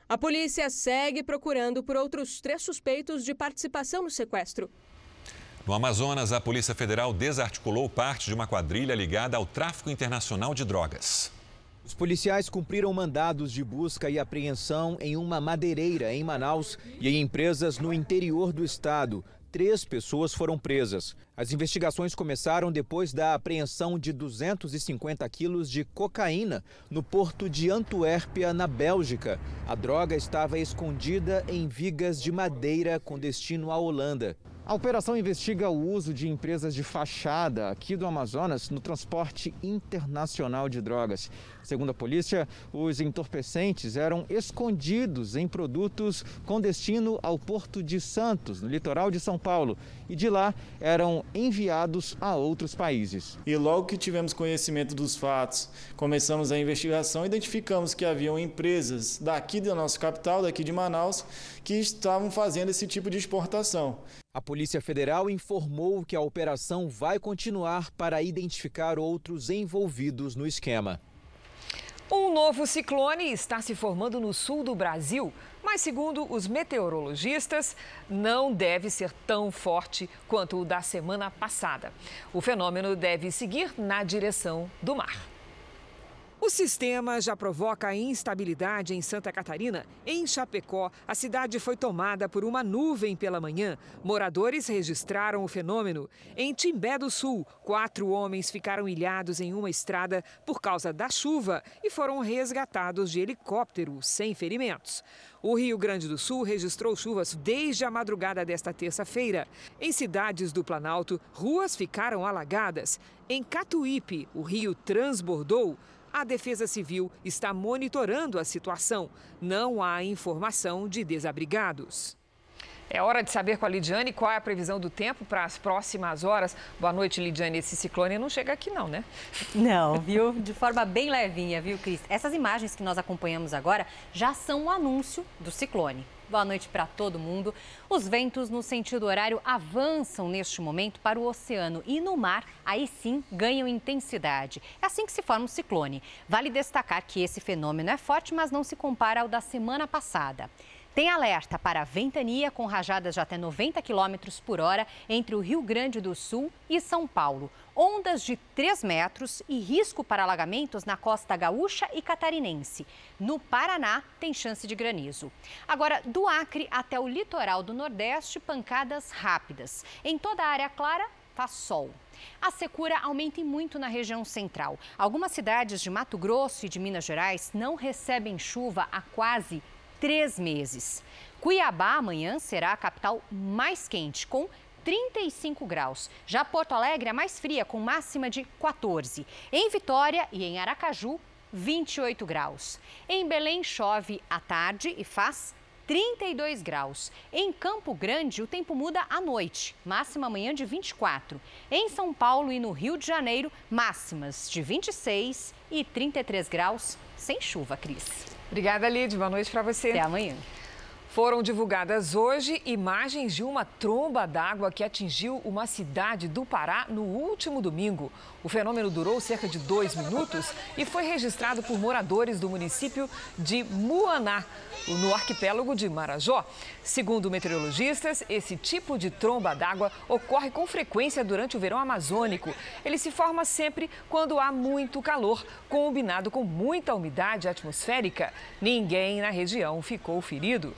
A 0.06 0.18
polícia 0.18 0.68
segue 0.68 1.22
procurando 1.22 1.82
por 1.82 1.96
outros 1.96 2.38
três 2.38 2.62
suspeitos 2.62 3.24
de 3.24 3.34
participação 3.34 4.02
no 4.02 4.10
sequestro. 4.10 4.70
No 5.66 5.72
Amazonas, 5.72 6.32
a 6.32 6.40
Polícia 6.40 6.74
Federal 6.74 7.14
desarticulou 7.14 7.88
parte 7.88 8.26
de 8.26 8.34
uma 8.34 8.46
quadrilha 8.46 8.94
ligada 8.94 9.38
ao 9.38 9.46
tráfico 9.46 9.88
internacional 9.88 10.54
de 10.54 10.66
drogas. 10.66 11.32
Os 11.86 11.94
policiais 11.94 12.48
cumpriram 12.48 12.92
mandados 12.92 13.52
de 13.52 13.62
busca 13.62 14.10
e 14.10 14.18
apreensão 14.18 14.98
em 15.00 15.16
uma 15.16 15.40
madeireira 15.40 16.12
em 16.12 16.24
Manaus 16.24 16.76
e 17.00 17.08
em 17.08 17.20
empresas 17.20 17.78
no 17.78 17.92
interior 17.92 18.52
do 18.52 18.64
estado. 18.64 19.24
Três 19.52 19.84
pessoas 19.84 20.34
foram 20.34 20.58
presas. 20.58 21.14
As 21.36 21.52
investigações 21.52 22.12
começaram 22.12 22.72
depois 22.72 23.12
da 23.12 23.34
apreensão 23.34 24.00
de 24.00 24.12
250 24.12 25.28
quilos 25.28 25.70
de 25.70 25.84
cocaína 25.84 26.64
no 26.90 27.04
porto 27.04 27.48
de 27.48 27.70
Antuérpia, 27.70 28.52
na 28.52 28.66
Bélgica. 28.66 29.38
A 29.64 29.76
droga 29.76 30.16
estava 30.16 30.58
escondida 30.58 31.44
em 31.46 31.68
vigas 31.68 32.20
de 32.20 32.32
madeira 32.32 32.98
com 32.98 33.16
destino 33.16 33.70
à 33.70 33.78
Holanda. 33.78 34.36
A 34.68 34.74
operação 34.74 35.16
investiga 35.16 35.70
o 35.70 35.92
uso 35.92 36.12
de 36.12 36.28
empresas 36.28 36.74
de 36.74 36.82
fachada 36.82 37.70
aqui 37.70 37.94
do 37.94 38.04
Amazonas 38.04 38.68
no 38.68 38.80
transporte 38.80 39.54
internacional 39.62 40.68
de 40.68 40.80
drogas. 40.80 41.30
Segundo 41.66 41.90
a 41.90 41.94
polícia, 41.94 42.46
os 42.72 43.00
entorpecentes 43.00 43.96
eram 43.96 44.24
escondidos 44.30 45.34
em 45.34 45.48
produtos 45.48 46.24
com 46.44 46.60
destino 46.60 47.18
ao 47.24 47.36
Porto 47.36 47.82
de 47.82 48.00
Santos, 48.00 48.62
no 48.62 48.68
litoral 48.68 49.10
de 49.10 49.18
São 49.18 49.36
Paulo, 49.36 49.76
e 50.08 50.14
de 50.14 50.30
lá 50.30 50.54
eram 50.80 51.24
enviados 51.34 52.16
a 52.20 52.36
outros 52.36 52.72
países. 52.72 53.36
E 53.44 53.56
logo 53.56 53.86
que 53.86 53.96
tivemos 53.96 54.32
conhecimento 54.32 54.94
dos 54.94 55.16
fatos, 55.16 55.68
começamos 55.96 56.52
a 56.52 56.58
investigação 56.58 57.24
e 57.24 57.26
identificamos 57.26 57.94
que 57.94 58.04
haviam 58.04 58.38
empresas 58.38 59.18
daqui 59.18 59.60
da 59.60 59.74
nossa 59.74 59.98
capital, 59.98 60.42
daqui 60.42 60.62
de 60.62 60.70
Manaus, 60.70 61.24
que 61.64 61.74
estavam 61.74 62.30
fazendo 62.30 62.68
esse 62.68 62.86
tipo 62.86 63.10
de 63.10 63.18
exportação. 63.18 63.98
A 64.32 64.40
Polícia 64.40 64.80
Federal 64.80 65.28
informou 65.28 66.04
que 66.04 66.14
a 66.14 66.20
operação 66.20 66.88
vai 66.88 67.18
continuar 67.18 67.90
para 67.90 68.22
identificar 68.22 69.00
outros 69.00 69.50
envolvidos 69.50 70.36
no 70.36 70.46
esquema. 70.46 71.00
Um 72.10 72.32
novo 72.32 72.68
ciclone 72.68 73.32
está 73.32 73.60
se 73.60 73.74
formando 73.74 74.20
no 74.20 74.32
sul 74.32 74.62
do 74.62 74.76
Brasil, 74.76 75.32
mas, 75.60 75.80
segundo 75.80 76.32
os 76.32 76.46
meteorologistas, 76.46 77.76
não 78.08 78.52
deve 78.52 78.90
ser 78.90 79.10
tão 79.26 79.50
forte 79.50 80.08
quanto 80.28 80.60
o 80.60 80.64
da 80.64 80.80
semana 80.80 81.32
passada. 81.32 81.92
O 82.32 82.40
fenômeno 82.40 82.94
deve 82.94 83.32
seguir 83.32 83.74
na 83.76 84.04
direção 84.04 84.70
do 84.80 84.94
mar. 84.94 85.35
O 86.38 86.50
sistema 86.50 87.18
já 87.18 87.34
provoca 87.34 87.94
instabilidade 87.94 88.94
em 88.94 89.00
Santa 89.00 89.32
Catarina. 89.32 89.86
Em 90.04 90.26
Chapecó, 90.26 90.92
a 91.08 91.14
cidade 91.14 91.58
foi 91.58 91.76
tomada 91.78 92.28
por 92.28 92.44
uma 92.44 92.62
nuvem 92.62 93.16
pela 93.16 93.40
manhã. 93.40 93.78
Moradores 94.04 94.66
registraram 94.66 95.42
o 95.42 95.48
fenômeno. 95.48 96.08
Em 96.36 96.52
Timbé 96.52 96.98
do 96.98 97.10
Sul, 97.10 97.44
quatro 97.64 98.08
homens 98.08 98.50
ficaram 98.50 98.86
ilhados 98.86 99.40
em 99.40 99.54
uma 99.54 99.70
estrada 99.70 100.22
por 100.44 100.60
causa 100.60 100.92
da 100.92 101.08
chuva 101.08 101.62
e 101.82 101.88
foram 101.88 102.20
resgatados 102.20 103.10
de 103.10 103.20
helicóptero 103.20 103.98
sem 104.02 104.34
ferimentos. 104.34 105.02
O 105.42 105.56
Rio 105.56 105.78
Grande 105.78 106.06
do 106.06 106.18
Sul 106.18 106.42
registrou 106.42 106.94
chuvas 106.94 107.34
desde 107.34 107.84
a 107.84 107.90
madrugada 107.90 108.44
desta 108.44 108.74
terça-feira. 108.74 109.48
Em 109.80 109.90
cidades 109.90 110.52
do 110.52 110.62
Planalto, 110.62 111.18
ruas 111.32 111.74
ficaram 111.74 112.26
alagadas. 112.26 113.00
Em 113.28 113.42
Catuípe, 113.42 114.28
o 114.34 114.42
rio 114.42 114.74
transbordou. 114.74 115.78
A 116.16 116.24
Defesa 116.24 116.66
Civil 116.66 117.12
está 117.22 117.52
monitorando 117.52 118.38
a 118.38 118.44
situação. 118.44 119.10
Não 119.38 119.82
há 119.82 120.02
informação 120.02 120.88
de 120.88 121.04
desabrigados. 121.04 122.16
É 122.88 123.02
hora 123.02 123.22
de 123.22 123.30
saber 123.30 123.58
com 123.58 123.66
a 123.66 123.68
Lidiane 123.68 124.14
qual 124.14 124.30
é 124.30 124.36
a 124.36 124.40
previsão 124.40 124.80
do 124.80 124.88
tempo 124.88 125.26
para 125.26 125.44
as 125.44 125.58
próximas 125.58 126.24
horas. 126.24 126.56
Boa 126.80 126.90
noite, 126.90 127.20
Lidiane. 127.20 127.58
Esse 127.58 127.76
ciclone 127.76 128.18
não 128.18 128.30
chega 128.30 128.50
aqui 128.50 128.70
não, 128.70 128.88
né? 128.88 129.04
Não, 129.54 130.00
viu? 130.00 130.32
De 130.32 130.54
forma 130.54 130.86
bem 130.86 131.10
levinha, 131.10 131.60
viu, 131.60 131.76
Cris? 131.76 132.00
Essas 132.08 132.32
imagens 132.32 132.74
que 132.74 132.82
nós 132.82 132.96
acompanhamos 132.96 133.52
agora 133.52 133.86
já 134.10 134.32
são 134.32 134.62
o 134.62 134.64
um 134.64 134.70
anúncio 134.70 135.22
do 135.38 135.50
ciclone. 135.50 136.06
Boa 136.28 136.44
noite 136.44 136.68
para 136.68 136.86
todo 136.86 137.20
mundo. 137.20 137.54
Os 137.88 138.08
ventos 138.08 138.50
no 138.50 138.60
sentido 138.60 139.06
horário 139.06 139.40
avançam 139.44 140.28
neste 140.28 140.60
momento 140.60 140.98
para 140.98 141.20
o 141.20 141.24
oceano 141.24 141.84
e 141.86 142.00
no 142.00 142.16
mar, 142.16 142.44
aí 142.64 142.88
sim, 142.88 143.22
ganham 143.30 143.68
intensidade. 143.68 144.60
É 144.82 144.86
assim 144.86 145.06
que 145.06 145.12
se 145.12 145.22
forma 145.22 145.44
um 145.44 145.48
ciclone. 145.48 146.02
Vale 146.28 146.50
destacar 146.50 147.04
que 147.06 147.22
esse 147.22 147.40
fenômeno 147.40 147.90
é 147.90 147.96
forte, 147.96 148.34
mas 148.34 148.50
não 148.50 148.64
se 148.64 148.74
compara 148.74 149.20
ao 149.20 149.28
da 149.28 149.40
semana 149.40 149.86
passada. 149.86 150.50
Tem 150.96 151.10
alerta 151.10 151.58
para 151.58 151.84
ventania 151.84 152.50
com 152.50 152.64
rajadas 152.64 153.12
de 153.12 153.20
até 153.20 153.36
90 153.36 153.82
km 153.82 154.14
por 154.46 154.62
hora 154.62 154.86
entre 155.06 155.34
o 155.34 155.40
Rio 155.40 155.60
Grande 155.60 156.00
do 156.00 156.14
Sul 156.14 156.50
e 156.70 156.80
São 156.80 157.06
Paulo. 157.06 157.50
Ondas 157.76 158.22
de 158.22 158.38
3 158.54 158.82
metros 158.82 159.42
e 159.46 159.60
risco 159.60 160.02
para 160.02 160.22
alagamentos 160.22 160.86
na 160.86 160.96
costa 160.96 161.36
gaúcha 161.36 161.86
e 161.92 162.00
catarinense. 162.00 162.86
No 163.20 163.38
Paraná, 163.38 164.02
tem 164.18 164.32
chance 164.32 164.66
de 164.66 164.74
granizo. 164.74 165.30
Agora, 165.68 166.00
do 166.02 166.26
Acre 166.26 166.66
até 166.70 166.98
o 166.98 167.06
litoral 167.06 167.62
do 167.62 167.74
Nordeste, 167.74 168.40
pancadas 168.40 169.10
rápidas. 169.10 169.84
Em 170.02 170.16
toda 170.16 170.42
a 170.44 170.48
área 170.48 170.70
clara, 170.70 171.06
faz 171.34 171.50
sol. 171.50 171.90
A 172.40 172.50
secura 172.50 172.98
aumenta 173.00 173.44
muito 173.44 173.78
na 173.78 173.86
região 173.86 174.24
central. 174.24 174.78
Algumas 174.96 175.32
cidades 175.32 175.82
de 175.82 175.90
Mato 175.90 176.16
Grosso 176.16 176.64
e 176.64 176.70
de 176.70 176.78
Minas 176.78 177.04
Gerais 177.04 177.50
não 177.52 177.74
recebem 177.74 178.38
chuva 178.38 178.88
há 178.90 179.02
quase 179.02 179.62
três 180.00 180.38
meses. 180.38 181.02
Cuiabá 181.40 181.94
amanhã 181.94 182.38
será 182.38 182.72
a 182.72 182.76
capital 182.76 183.22
mais 183.30 183.88
quente, 183.88 184.26
com 184.26 184.48
35 184.84 185.66
graus. 185.66 186.08
Já 186.26 186.44
Porto 186.44 186.72
Alegre 186.72 187.08
é 187.08 187.12
mais 187.12 187.38
fria, 187.38 187.64
com 187.64 187.80
máxima 187.80 188.30
de 188.30 188.44
14. 188.60 189.26
Em 189.52 189.68
Vitória 189.68 190.28
e 190.32 190.44
em 190.44 190.58
Aracaju, 190.58 191.20
28 191.52 192.24
graus. 192.24 192.78
Em 193.08 193.26
Belém 193.26 193.64
chove 193.64 194.22
à 194.30 194.38
tarde 194.38 194.94
e 194.96 195.04
faz 195.04 195.54
32 195.86 196.62
graus. 196.62 197.12
Em 197.32 197.52
Campo 197.52 197.94
Grande, 197.94 198.42
o 198.42 198.46
tempo 198.46 198.74
muda 198.74 199.04
à 199.08 199.20
noite, 199.20 199.74
máxima 199.84 200.26
amanhã 200.26 200.52
de 200.52 200.64
24. 200.64 201.40
Em 201.70 201.88
São 201.88 202.12
Paulo 202.12 202.50
e 202.50 202.58
no 202.58 202.72
Rio 202.72 202.98
de 202.98 203.06
Janeiro, 203.06 203.50
máximas 203.70 204.50
de 204.50 204.62
26 204.62 205.54
e 205.70 205.84
33 205.84 206.48
graus, 206.48 206.98
sem 207.26 207.40
chuva, 207.40 207.76
Cris. 207.76 208.04
Obrigada, 208.48 208.88
Lid. 208.88 209.16
Boa 209.16 209.28
noite 209.28 209.50
para 209.50 209.60
você. 209.60 209.90
Até 209.90 210.00
amanhã. 210.00 210.36
Foram 211.16 211.42
divulgadas 211.42 212.14
hoje 212.14 212.60
imagens 212.66 213.34
de 213.34 213.42
uma 213.42 213.64
tromba 213.64 214.26
d'água 214.26 214.70
que 214.70 214.84
atingiu 214.84 215.40
uma 215.46 215.66
cidade 215.66 216.28
do 216.28 216.44
Pará 216.44 216.84
no 216.90 217.00
último 217.00 217.62
domingo. 217.62 218.12
O 218.44 218.50
fenômeno 218.50 218.90
durou 218.90 219.18
cerca 219.18 219.48
de 219.48 219.58
dois 219.58 219.96
minutos 219.96 220.52
e 220.76 220.84
foi 220.84 221.04
registrado 221.06 221.62
por 221.62 221.78
moradores 221.78 222.38
do 222.38 222.50
município 222.50 223.08
de 223.38 223.64
Muaná, 223.64 224.44
no 224.86 225.14
arquipélago 225.14 225.74
de 225.74 225.88
Marajó. 225.88 226.44
Segundo 226.82 227.30
meteorologistas, 227.30 228.22
esse 228.28 228.54
tipo 228.54 228.98
de 228.98 229.08
tromba 229.08 229.54
d'água 229.54 229.90
ocorre 230.10 230.50
com 230.50 230.66
frequência 230.66 231.24
durante 231.24 231.56
o 231.56 231.60
verão 231.60 231.78
amazônico. 231.78 232.54
Ele 232.84 232.98
se 232.98 233.10
forma 233.10 233.46
sempre 233.46 233.88
quando 234.10 234.38
há 234.38 234.52
muito 234.52 235.00
calor, 235.00 235.42
combinado 235.66 236.30
com 236.30 236.44
muita 236.44 236.94
umidade 236.94 237.48
atmosférica. 237.48 238.34
Ninguém 238.60 239.22
na 239.22 239.30
região 239.30 239.80
ficou 239.80 240.20
ferido. 240.20 240.74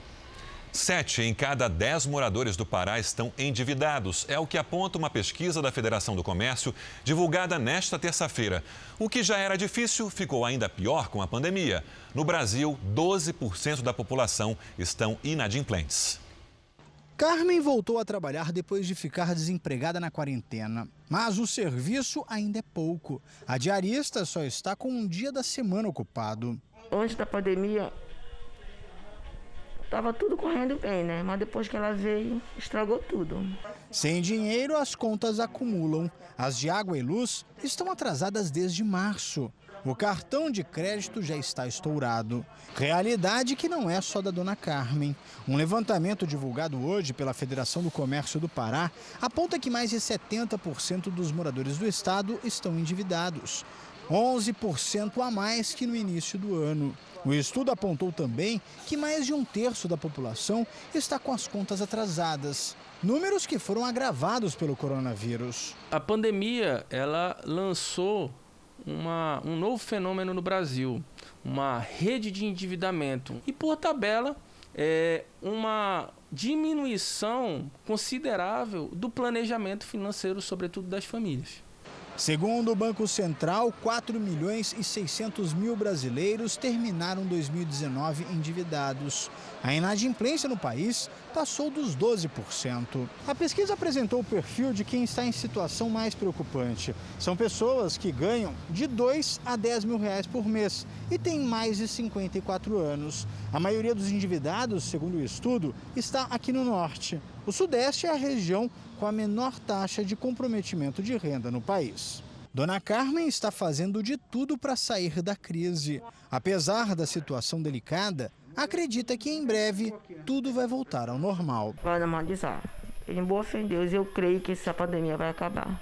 Sete 0.71 1.23
em 1.23 1.33
cada 1.33 1.67
dez 1.67 2.05
moradores 2.05 2.55
do 2.55 2.65
Pará 2.65 2.99
estão 2.99 3.33
endividados. 3.37 4.25
É 4.29 4.37
o 4.37 4.45
que 4.45 4.57
aponta 4.57 4.99
uma 4.99 5.09
pesquisa 5.09 5.61
da 5.61 5.71
Federação 5.71 6.15
do 6.15 6.23
Comércio, 6.23 6.73
divulgada 7.03 7.57
nesta 7.57 7.97
terça-feira. 7.97 8.63
O 8.99 9.09
que 9.09 9.23
já 9.23 9.37
era 9.37 9.57
difícil 9.57 10.09
ficou 10.11 10.45
ainda 10.45 10.69
pior 10.69 11.09
com 11.09 11.23
a 11.23 11.27
pandemia. 11.27 11.83
No 12.13 12.23
Brasil, 12.23 12.77
12% 12.93 13.81
da 13.81 13.93
população 13.93 14.55
estão 14.77 15.17
inadimplentes. 15.23 16.19
Carmen 17.17 17.59
voltou 17.59 17.97
a 17.97 18.05
trabalhar 18.05 18.51
depois 18.51 18.87
de 18.87 18.95
ficar 18.95 19.33
desempregada 19.33 19.99
na 19.99 20.11
quarentena. 20.11 20.87
Mas 21.09 21.37
o 21.39 21.47
serviço 21.47 22.23
ainda 22.29 22.59
é 22.59 22.61
pouco. 22.61 23.21
A 23.45 23.57
diarista 23.57 24.23
só 24.23 24.43
está 24.43 24.75
com 24.75 24.89
um 24.89 25.07
dia 25.07 25.31
da 25.31 25.43
semana 25.43 25.89
ocupado. 25.89 26.61
Antes 26.91 27.15
da 27.15 27.25
pandemia, 27.25 27.91
Tava 29.89 30.13
tudo 30.13 30.37
correndo 30.37 30.79
bem, 30.79 31.03
né? 31.03 31.23
Mas 31.23 31.39
depois 31.39 31.67
que 31.67 31.75
ela 31.75 31.93
veio, 31.93 32.39
estragou 32.57 32.99
tudo. 32.99 33.43
Sem 33.89 34.21
dinheiro, 34.21 34.77
as 34.77 34.93
contas 34.93 35.39
acumulam. 35.39 36.11
As 36.37 36.57
de 36.57 36.69
água 36.69 36.97
e 36.97 37.01
luz 37.01 37.43
estão 37.63 37.91
atrasadas 37.91 38.51
desde 38.51 38.83
março. 38.83 39.51
O 39.83 39.95
cartão 39.95 40.51
de 40.51 40.63
crédito 40.63 41.23
já 41.23 41.35
está 41.35 41.65
estourado. 41.65 42.45
Realidade 42.75 43.55
que 43.55 43.69
não 43.69 43.89
é 43.89 43.99
só 44.01 44.21
da 44.21 44.29
dona 44.29 44.55
Carmen. 44.55 45.15
Um 45.47 45.55
levantamento 45.55 46.27
divulgado 46.27 46.85
hoje 46.85 47.13
pela 47.13 47.33
Federação 47.33 47.81
do 47.81 47.89
Comércio 47.89 48.39
do 48.39 48.49
Pará 48.49 48.91
aponta 49.21 49.57
que 49.57 49.69
mais 49.69 49.89
de 49.89 49.97
70% 49.97 51.09
dos 51.09 51.31
moradores 51.31 51.77
do 51.77 51.87
estado 51.87 52.39
estão 52.43 52.77
endividados. 52.77 53.65
11% 54.09 55.21
a 55.21 55.31
mais 55.31 55.73
que 55.73 55.87
no 55.87 55.95
início 55.95 56.37
do 56.37 56.55
ano. 56.55 56.95
O 57.25 57.33
estudo 57.33 57.71
apontou 57.71 58.11
também 58.11 58.61
que 58.87 58.95
mais 58.95 59.25
de 59.25 59.33
um 59.33 59.43
terço 59.43 59.87
da 59.87 59.97
população 59.97 60.65
está 60.95 61.19
com 61.19 61.33
as 61.33 61.47
contas 61.47 61.81
atrasadas. 61.81 62.77
Números 63.03 63.45
que 63.45 63.59
foram 63.59 63.83
agravados 63.83 64.55
pelo 64.55 64.75
coronavírus. 64.75 65.75
A 65.91 65.99
pandemia, 65.99 66.85
ela 66.89 67.39
lançou 67.43 68.31
uma, 68.85 69.41
um 69.45 69.57
novo 69.57 69.77
fenômeno 69.77 70.33
no 70.33 70.41
Brasil, 70.41 71.03
uma 71.43 71.77
rede 71.79 72.31
de 72.31 72.45
endividamento. 72.45 73.41
E 73.45 73.51
por 73.51 73.75
tabela, 73.75 74.37
é 74.73 75.25
uma 75.41 76.11
diminuição 76.31 77.69
considerável 77.85 78.89
do 78.93 79.09
planejamento 79.09 79.85
financeiro, 79.85 80.41
sobretudo 80.41 80.87
das 80.87 81.03
famílias. 81.03 81.63
Segundo 82.19 82.73
o 82.73 82.75
Banco 82.75 83.07
Central, 83.07 83.73
4 83.81 84.19
milhões 84.19 84.75
e 84.77 84.83
600 84.83 85.53
mil 85.53 85.73
brasileiros 85.73 86.57
terminaram 86.57 87.25
2019 87.25 88.25
endividados. 88.33 89.31
A 89.63 89.73
inadimplência 89.73 90.49
no 90.49 90.57
país 90.57 91.09
passou 91.33 91.71
dos 91.71 91.95
12%. 91.95 93.07
A 93.25 93.33
pesquisa 93.33 93.73
apresentou 93.73 94.19
o 94.19 94.23
perfil 94.23 94.73
de 94.73 94.83
quem 94.83 95.05
está 95.05 95.23
em 95.23 95.31
situação 95.31 95.89
mais 95.89 96.13
preocupante. 96.13 96.93
São 97.17 97.37
pessoas 97.37 97.97
que 97.97 98.11
ganham 98.11 98.53
de 98.69 98.85
2 98.85 99.39
a 99.45 99.55
10 99.55 99.85
mil 99.85 99.97
reais 99.97 100.27
por 100.27 100.45
mês 100.45 100.85
e 101.09 101.17
têm 101.17 101.39
mais 101.39 101.77
de 101.77 101.87
54 101.87 102.77
anos. 102.77 103.25
A 103.53 103.61
maioria 103.61 103.95
dos 103.95 104.11
endividados, 104.11 104.83
segundo 104.83 105.15
o 105.15 105.23
estudo, 105.23 105.73
está 105.95 106.23
aqui 106.23 106.51
no 106.51 106.65
norte. 106.65 107.21
O 107.45 107.53
Sudeste 107.53 108.05
é 108.05 108.11
a 108.11 108.15
região 108.15 108.69
com 108.99 109.05
a 109.05 109.11
menor 109.11 109.57
taxa 109.59 110.03
de 110.03 110.15
comprometimento 110.15 111.01
de 111.01 111.15
renda 111.17 111.49
no 111.49 111.61
país. 111.61 112.21
Dona 112.53 112.81
Carmen 112.81 113.27
está 113.27 113.49
fazendo 113.49 114.03
de 114.03 114.17
tudo 114.17 114.57
para 114.57 114.75
sair 114.75 115.21
da 115.21 115.35
crise. 115.35 116.01
Apesar 116.29 116.95
da 116.95 117.05
situação 117.05 117.61
delicada, 117.61 118.31
acredita 118.55 119.17
que 119.17 119.29
em 119.29 119.45
breve 119.45 119.93
tudo 120.25 120.51
vai 120.51 120.67
voltar 120.67 121.09
ao 121.09 121.17
normal. 121.17 121.73
Vai 121.81 121.99
normalizar. 121.99 122.61
Em 123.07 123.23
boa 123.23 123.43
fé 123.43 123.61
em 123.61 123.67
Deus, 123.67 123.93
eu 123.93 124.05
creio 124.05 124.41
que 124.41 124.51
essa 124.51 124.73
pandemia 124.73 125.15
vai 125.15 125.29
acabar. 125.29 125.81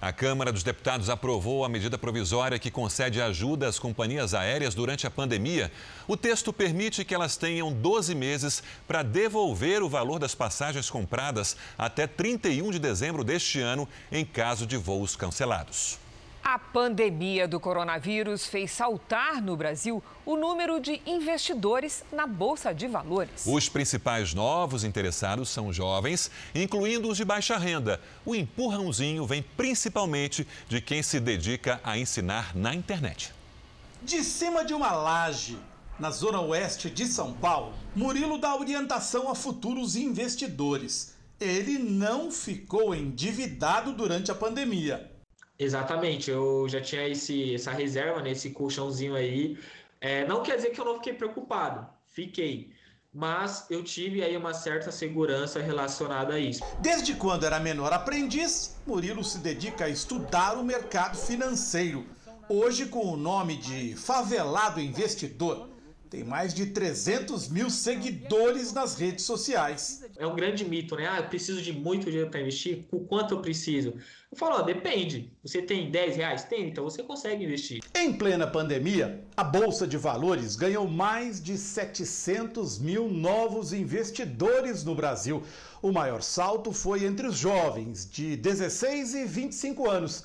A 0.00 0.12
Câmara 0.12 0.52
dos 0.52 0.62
Deputados 0.62 1.10
aprovou 1.10 1.64
a 1.64 1.68
medida 1.68 1.98
provisória 1.98 2.56
que 2.56 2.70
concede 2.70 3.20
ajuda 3.20 3.66
às 3.66 3.80
companhias 3.80 4.32
aéreas 4.32 4.72
durante 4.72 5.08
a 5.08 5.10
pandemia. 5.10 5.72
O 6.06 6.16
texto 6.16 6.52
permite 6.52 7.04
que 7.04 7.12
elas 7.12 7.36
tenham 7.36 7.72
12 7.72 8.14
meses 8.14 8.62
para 8.86 9.02
devolver 9.02 9.82
o 9.82 9.88
valor 9.88 10.20
das 10.20 10.36
passagens 10.36 10.88
compradas 10.88 11.56
até 11.76 12.06
31 12.06 12.70
de 12.70 12.78
dezembro 12.78 13.24
deste 13.24 13.60
ano, 13.60 13.88
em 14.12 14.24
caso 14.24 14.68
de 14.68 14.76
voos 14.76 15.16
cancelados. 15.16 15.98
A 16.50 16.58
pandemia 16.58 17.46
do 17.46 17.60
coronavírus 17.60 18.46
fez 18.46 18.70
saltar 18.70 19.42
no 19.42 19.54
Brasil 19.54 20.02
o 20.24 20.34
número 20.34 20.80
de 20.80 20.98
investidores 21.04 22.02
na 22.10 22.26
Bolsa 22.26 22.72
de 22.72 22.86
Valores. 22.86 23.44
Os 23.44 23.68
principais 23.68 24.32
novos 24.32 24.82
interessados 24.82 25.50
são 25.50 25.70
jovens, 25.70 26.30
incluindo 26.54 27.06
os 27.10 27.18
de 27.18 27.24
baixa 27.26 27.58
renda. 27.58 28.00
O 28.24 28.34
empurrãozinho 28.34 29.26
vem 29.26 29.42
principalmente 29.42 30.48
de 30.66 30.80
quem 30.80 31.02
se 31.02 31.20
dedica 31.20 31.82
a 31.84 31.98
ensinar 31.98 32.56
na 32.56 32.74
internet. 32.74 33.30
De 34.02 34.24
cima 34.24 34.64
de 34.64 34.72
uma 34.72 34.92
laje, 34.92 35.58
na 35.98 36.10
zona 36.10 36.40
oeste 36.40 36.88
de 36.88 37.04
São 37.04 37.34
Paulo, 37.34 37.74
Murilo 37.94 38.38
dá 38.38 38.56
orientação 38.56 39.30
a 39.30 39.34
futuros 39.34 39.96
investidores. 39.96 41.14
Ele 41.38 41.78
não 41.78 42.30
ficou 42.30 42.94
endividado 42.94 43.92
durante 43.92 44.30
a 44.30 44.34
pandemia 44.34 45.17
Exatamente, 45.58 46.30
eu 46.30 46.68
já 46.68 46.80
tinha 46.80 47.08
esse, 47.08 47.54
essa 47.54 47.72
reserva, 47.72 48.22
né, 48.22 48.30
esse 48.30 48.50
colchãozinho 48.50 49.16
aí. 49.16 49.58
É, 50.00 50.24
não 50.26 50.42
quer 50.42 50.56
dizer 50.56 50.70
que 50.70 50.80
eu 50.80 50.84
não 50.84 50.94
fiquei 50.94 51.14
preocupado, 51.14 51.84
fiquei. 52.06 52.72
mas 53.12 53.66
eu 53.68 53.82
tive 53.82 54.22
aí 54.22 54.36
uma 54.36 54.54
certa 54.54 54.92
segurança 54.92 55.60
relacionada 55.60 56.34
a 56.34 56.38
isso. 56.38 56.62
Desde 56.80 57.14
quando 57.14 57.44
era 57.44 57.58
menor 57.58 57.92
aprendiz, 57.92 58.76
Murilo 58.86 59.24
se 59.24 59.38
dedica 59.38 59.86
a 59.86 59.88
estudar 59.88 60.56
o 60.56 60.62
mercado 60.62 61.16
financeiro. 61.16 62.06
Hoje, 62.48 62.86
com 62.86 63.12
o 63.12 63.16
nome 63.16 63.56
de 63.56 63.96
Favelado 63.96 64.80
Investidor, 64.80 65.68
tem 66.08 66.24
mais 66.24 66.54
de 66.54 66.66
300 66.66 67.48
mil 67.48 67.68
seguidores 67.68 68.72
nas 68.72 68.94
redes 68.94 69.24
sociais. 69.24 70.02
É 70.20 70.26
um 70.26 70.34
grande 70.34 70.64
mito, 70.64 70.96
né? 70.96 71.06
Ah, 71.08 71.18
eu 71.18 71.28
preciso 71.28 71.62
de 71.62 71.72
muito 71.72 72.06
dinheiro 72.06 72.28
para 72.28 72.40
investir. 72.40 72.84
O 72.90 72.98
quanto 72.98 73.34
eu 73.34 73.40
preciso? 73.40 73.94
Eu 74.32 74.36
falo, 74.36 74.56
ó, 74.56 74.62
depende. 74.62 75.32
Você 75.44 75.62
tem 75.62 75.92
10 75.92 76.16
reais? 76.16 76.42
Tem, 76.42 76.68
então 76.68 76.82
você 76.82 77.04
consegue 77.04 77.44
investir. 77.44 77.78
Em 77.94 78.12
plena 78.12 78.44
pandemia, 78.44 79.24
a 79.36 79.44
Bolsa 79.44 79.86
de 79.86 79.96
Valores 79.96 80.56
ganhou 80.56 80.88
mais 80.88 81.40
de 81.40 81.56
700 81.56 82.80
mil 82.80 83.08
novos 83.08 83.72
investidores 83.72 84.82
no 84.82 84.92
Brasil. 84.92 85.40
O 85.80 85.92
maior 85.92 86.20
salto 86.20 86.72
foi 86.72 87.04
entre 87.04 87.28
os 87.28 87.38
jovens, 87.38 88.04
de 88.10 88.34
16 88.34 89.14
e 89.14 89.24
25 89.24 89.88
anos. 89.88 90.24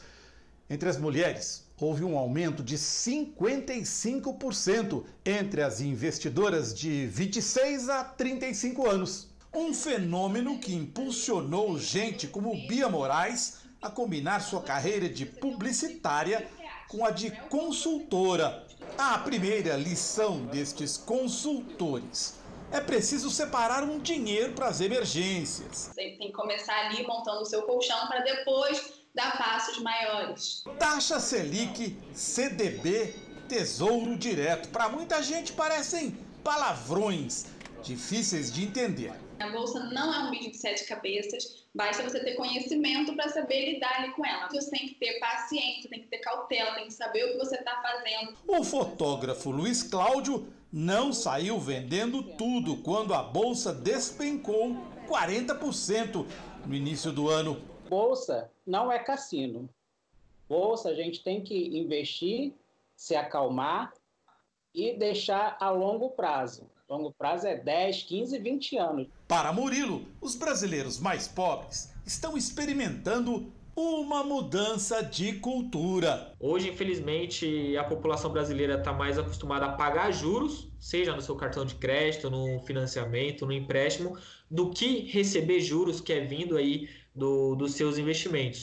Entre 0.67 0.89
as 0.89 0.97
mulheres, 0.97 1.67
houve 1.79 2.03
um 2.03 2.17
aumento 2.17 2.63
de 2.63 2.79
55% 2.79 5.03
entre 5.23 5.61
as 5.61 5.81
investidoras 5.81 6.73
de 6.73 7.05
26 7.05 7.89
a 7.89 8.03
35 8.03 8.89
anos. 8.89 9.31
Um 9.55 9.71
fenômeno 9.71 10.57
que 10.57 10.73
impulsionou 10.73 11.77
gente 11.77 12.27
como 12.27 12.55
Bia 12.67 12.89
Moraes 12.89 13.59
a 13.79 13.87
combinar 13.87 14.39
sua 14.39 14.63
carreira 14.63 15.07
de 15.07 15.27
publicitária 15.27 16.49
com 16.87 17.05
a 17.05 17.11
de 17.11 17.29
consultora. 17.49 18.65
A 18.97 19.19
primeira 19.19 19.75
lição 19.75 20.45
destes 20.47 20.97
consultores 20.97 22.35
é 22.71 22.81
preciso 22.81 23.29
separar 23.29 23.83
um 23.83 23.99
dinheiro 23.99 24.53
para 24.53 24.67
as 24.67 24.81
emergências. 24.81 25.91
Você 25.93 26.17
tem 26.17 26.27
que 26.27 26.33
começar 26.33 26.87
ali 26.87 27.05
montando 27.05 27.41
o 27.41 27.45
seu 27.45 27.61
colchão 27.61 28.07
para 28.07 28.21
depois 28.21 28.93
dar 29.13 29.37
passos 29.37 29.77
maiores. 29.83 30.63
Taxa 30.79 31.19
Selic, 31.19 31.95
CDB, 32.11 33.13
Tesouro 33.47 34.17
Direto. 34.17 34.69
Para 34.69 34.89
muita 34.89 35.21
gente 35.21 35.53
parecem 35.53 36.17
palavrões 36.43 37.45
difíceis 37.83 38.51
de 38.51 38.63
entender. 38.63 39.22
A 39.39 39.49
bolsa 39.49 39.79
não 39.91 40.13
é 40.13 40.19
um 40.19 40.31
bicho 40.31 40.51
de 40.51 40.57
sete 40.57 40.85
cabeças, 40.85 41.65
basta 41.73 42.03
você 42.03 42.23
ter 42.23 42.35
conhecimento 42.35 43.15
para 43.15 43.29
saber 43.29 43.73
lidar 43.73 44.01
ali 44.01 44.11
com 44.13 44.25
ela. 44.25 44.47
Você 44.49 44.69
tem 44.69 44.87
que 44.87 44.95
ter 44.95 45.19
paciência, 45.19 45.89
tem 45.89 46.01
que 46.01 46.07
ter 46.07 46.19
cautela, 46.19 46.75
tem 46.75 46.87
que 46.87 46.93
saber 46.93 47.25
o 47.25 47.31
que 47.31 47.37
você 47.37 47.55
está 47.55 47.81
fazendo. 47.81 48.37
O 48.47 48.63
fotógrafo 48.63 49.49
Luiz 49.51 49.83
Cláudio 49.83 50.47
não 50.71 51.13
saiu 51.13 51.59
vendendo 51.59 52.23
tudo 52.35 52.77
quando 52.77 53.13
a 53.13 53.21
bolsa 53.21 53.73
despencou 53.73 54.75
40% 55.07 56.25
no 56.65 56.73
início 56.73 57.11
do 57.11 57.29
ano. 57.29 57.61
Bolsa 57.89 58.49
não 58.65 58.91
é 58.91 58.99
cassino. 58.99 59.69
Bolsa 60.47 60.89
a 60.89 60.95
gente 60.95 61.23
tem 61.23 61.43
que 61.43 61.77
investir, 61.77 62.53
se 62.95 63.15
acalmar 63.15 63.93
e 64.73 64.93
deixar 64.93 65.57
a 65.59 65.69
longo 65.69 66.09
prazo. 66.11 66.69
Longo 66.89 67.11
prazo 67.11 67.47
é 67.47 67.55
10, 67.55 68.03
15, 68.03 68.39
20 68.39 68.77
anos. 68.77 69.07
Para 69.33 69.51
Murilo, 69.51 70.05
os 70.21 70.35
brasileiros 70.35 70.99
mais 70.99 71.27
pobres 71.27 71.91
estão 72.05 72.37
experimentando 72.37 73.51
uma 73.75 74.23
mudança 74.23 75.01
de 75.01 75.33
cultura. 75.39 76.31
Hoje, 76.39 76.69
infelizmente, 76.69 77.75
a 77.75 77.83
população 77.83 78.31
brasileira 78.31 78.75
está 78.75 78.93
mais 78.93 79.17
acostumada 79.17 79.65
a 79.65 79.71
pagar 79.71 80.11
juros, 80.11 80.67
seja 80.79 81.15
no 81.15 81.21
seu 81.23 81.35
cartão 81.35 81.65
de 81.65 81.73
crédito, 81.73 82.29
no 82.29 82.59
financiamento, 82.59 83.43
no 83.43 83.51
empréstimo, 83.51 84.15
do 84.51 84.69
que 84.69 85.09
receber 85.09 85.61
juros 85.61 85.99
que 85.99 86.13
é 86.13 86.19
vindo 86.19 86.55
aí 86.55 86.87
do, 87.15 87.55
dos 87.55 87.73
seus 87.73 87.97
investimentos. 87.97 88.62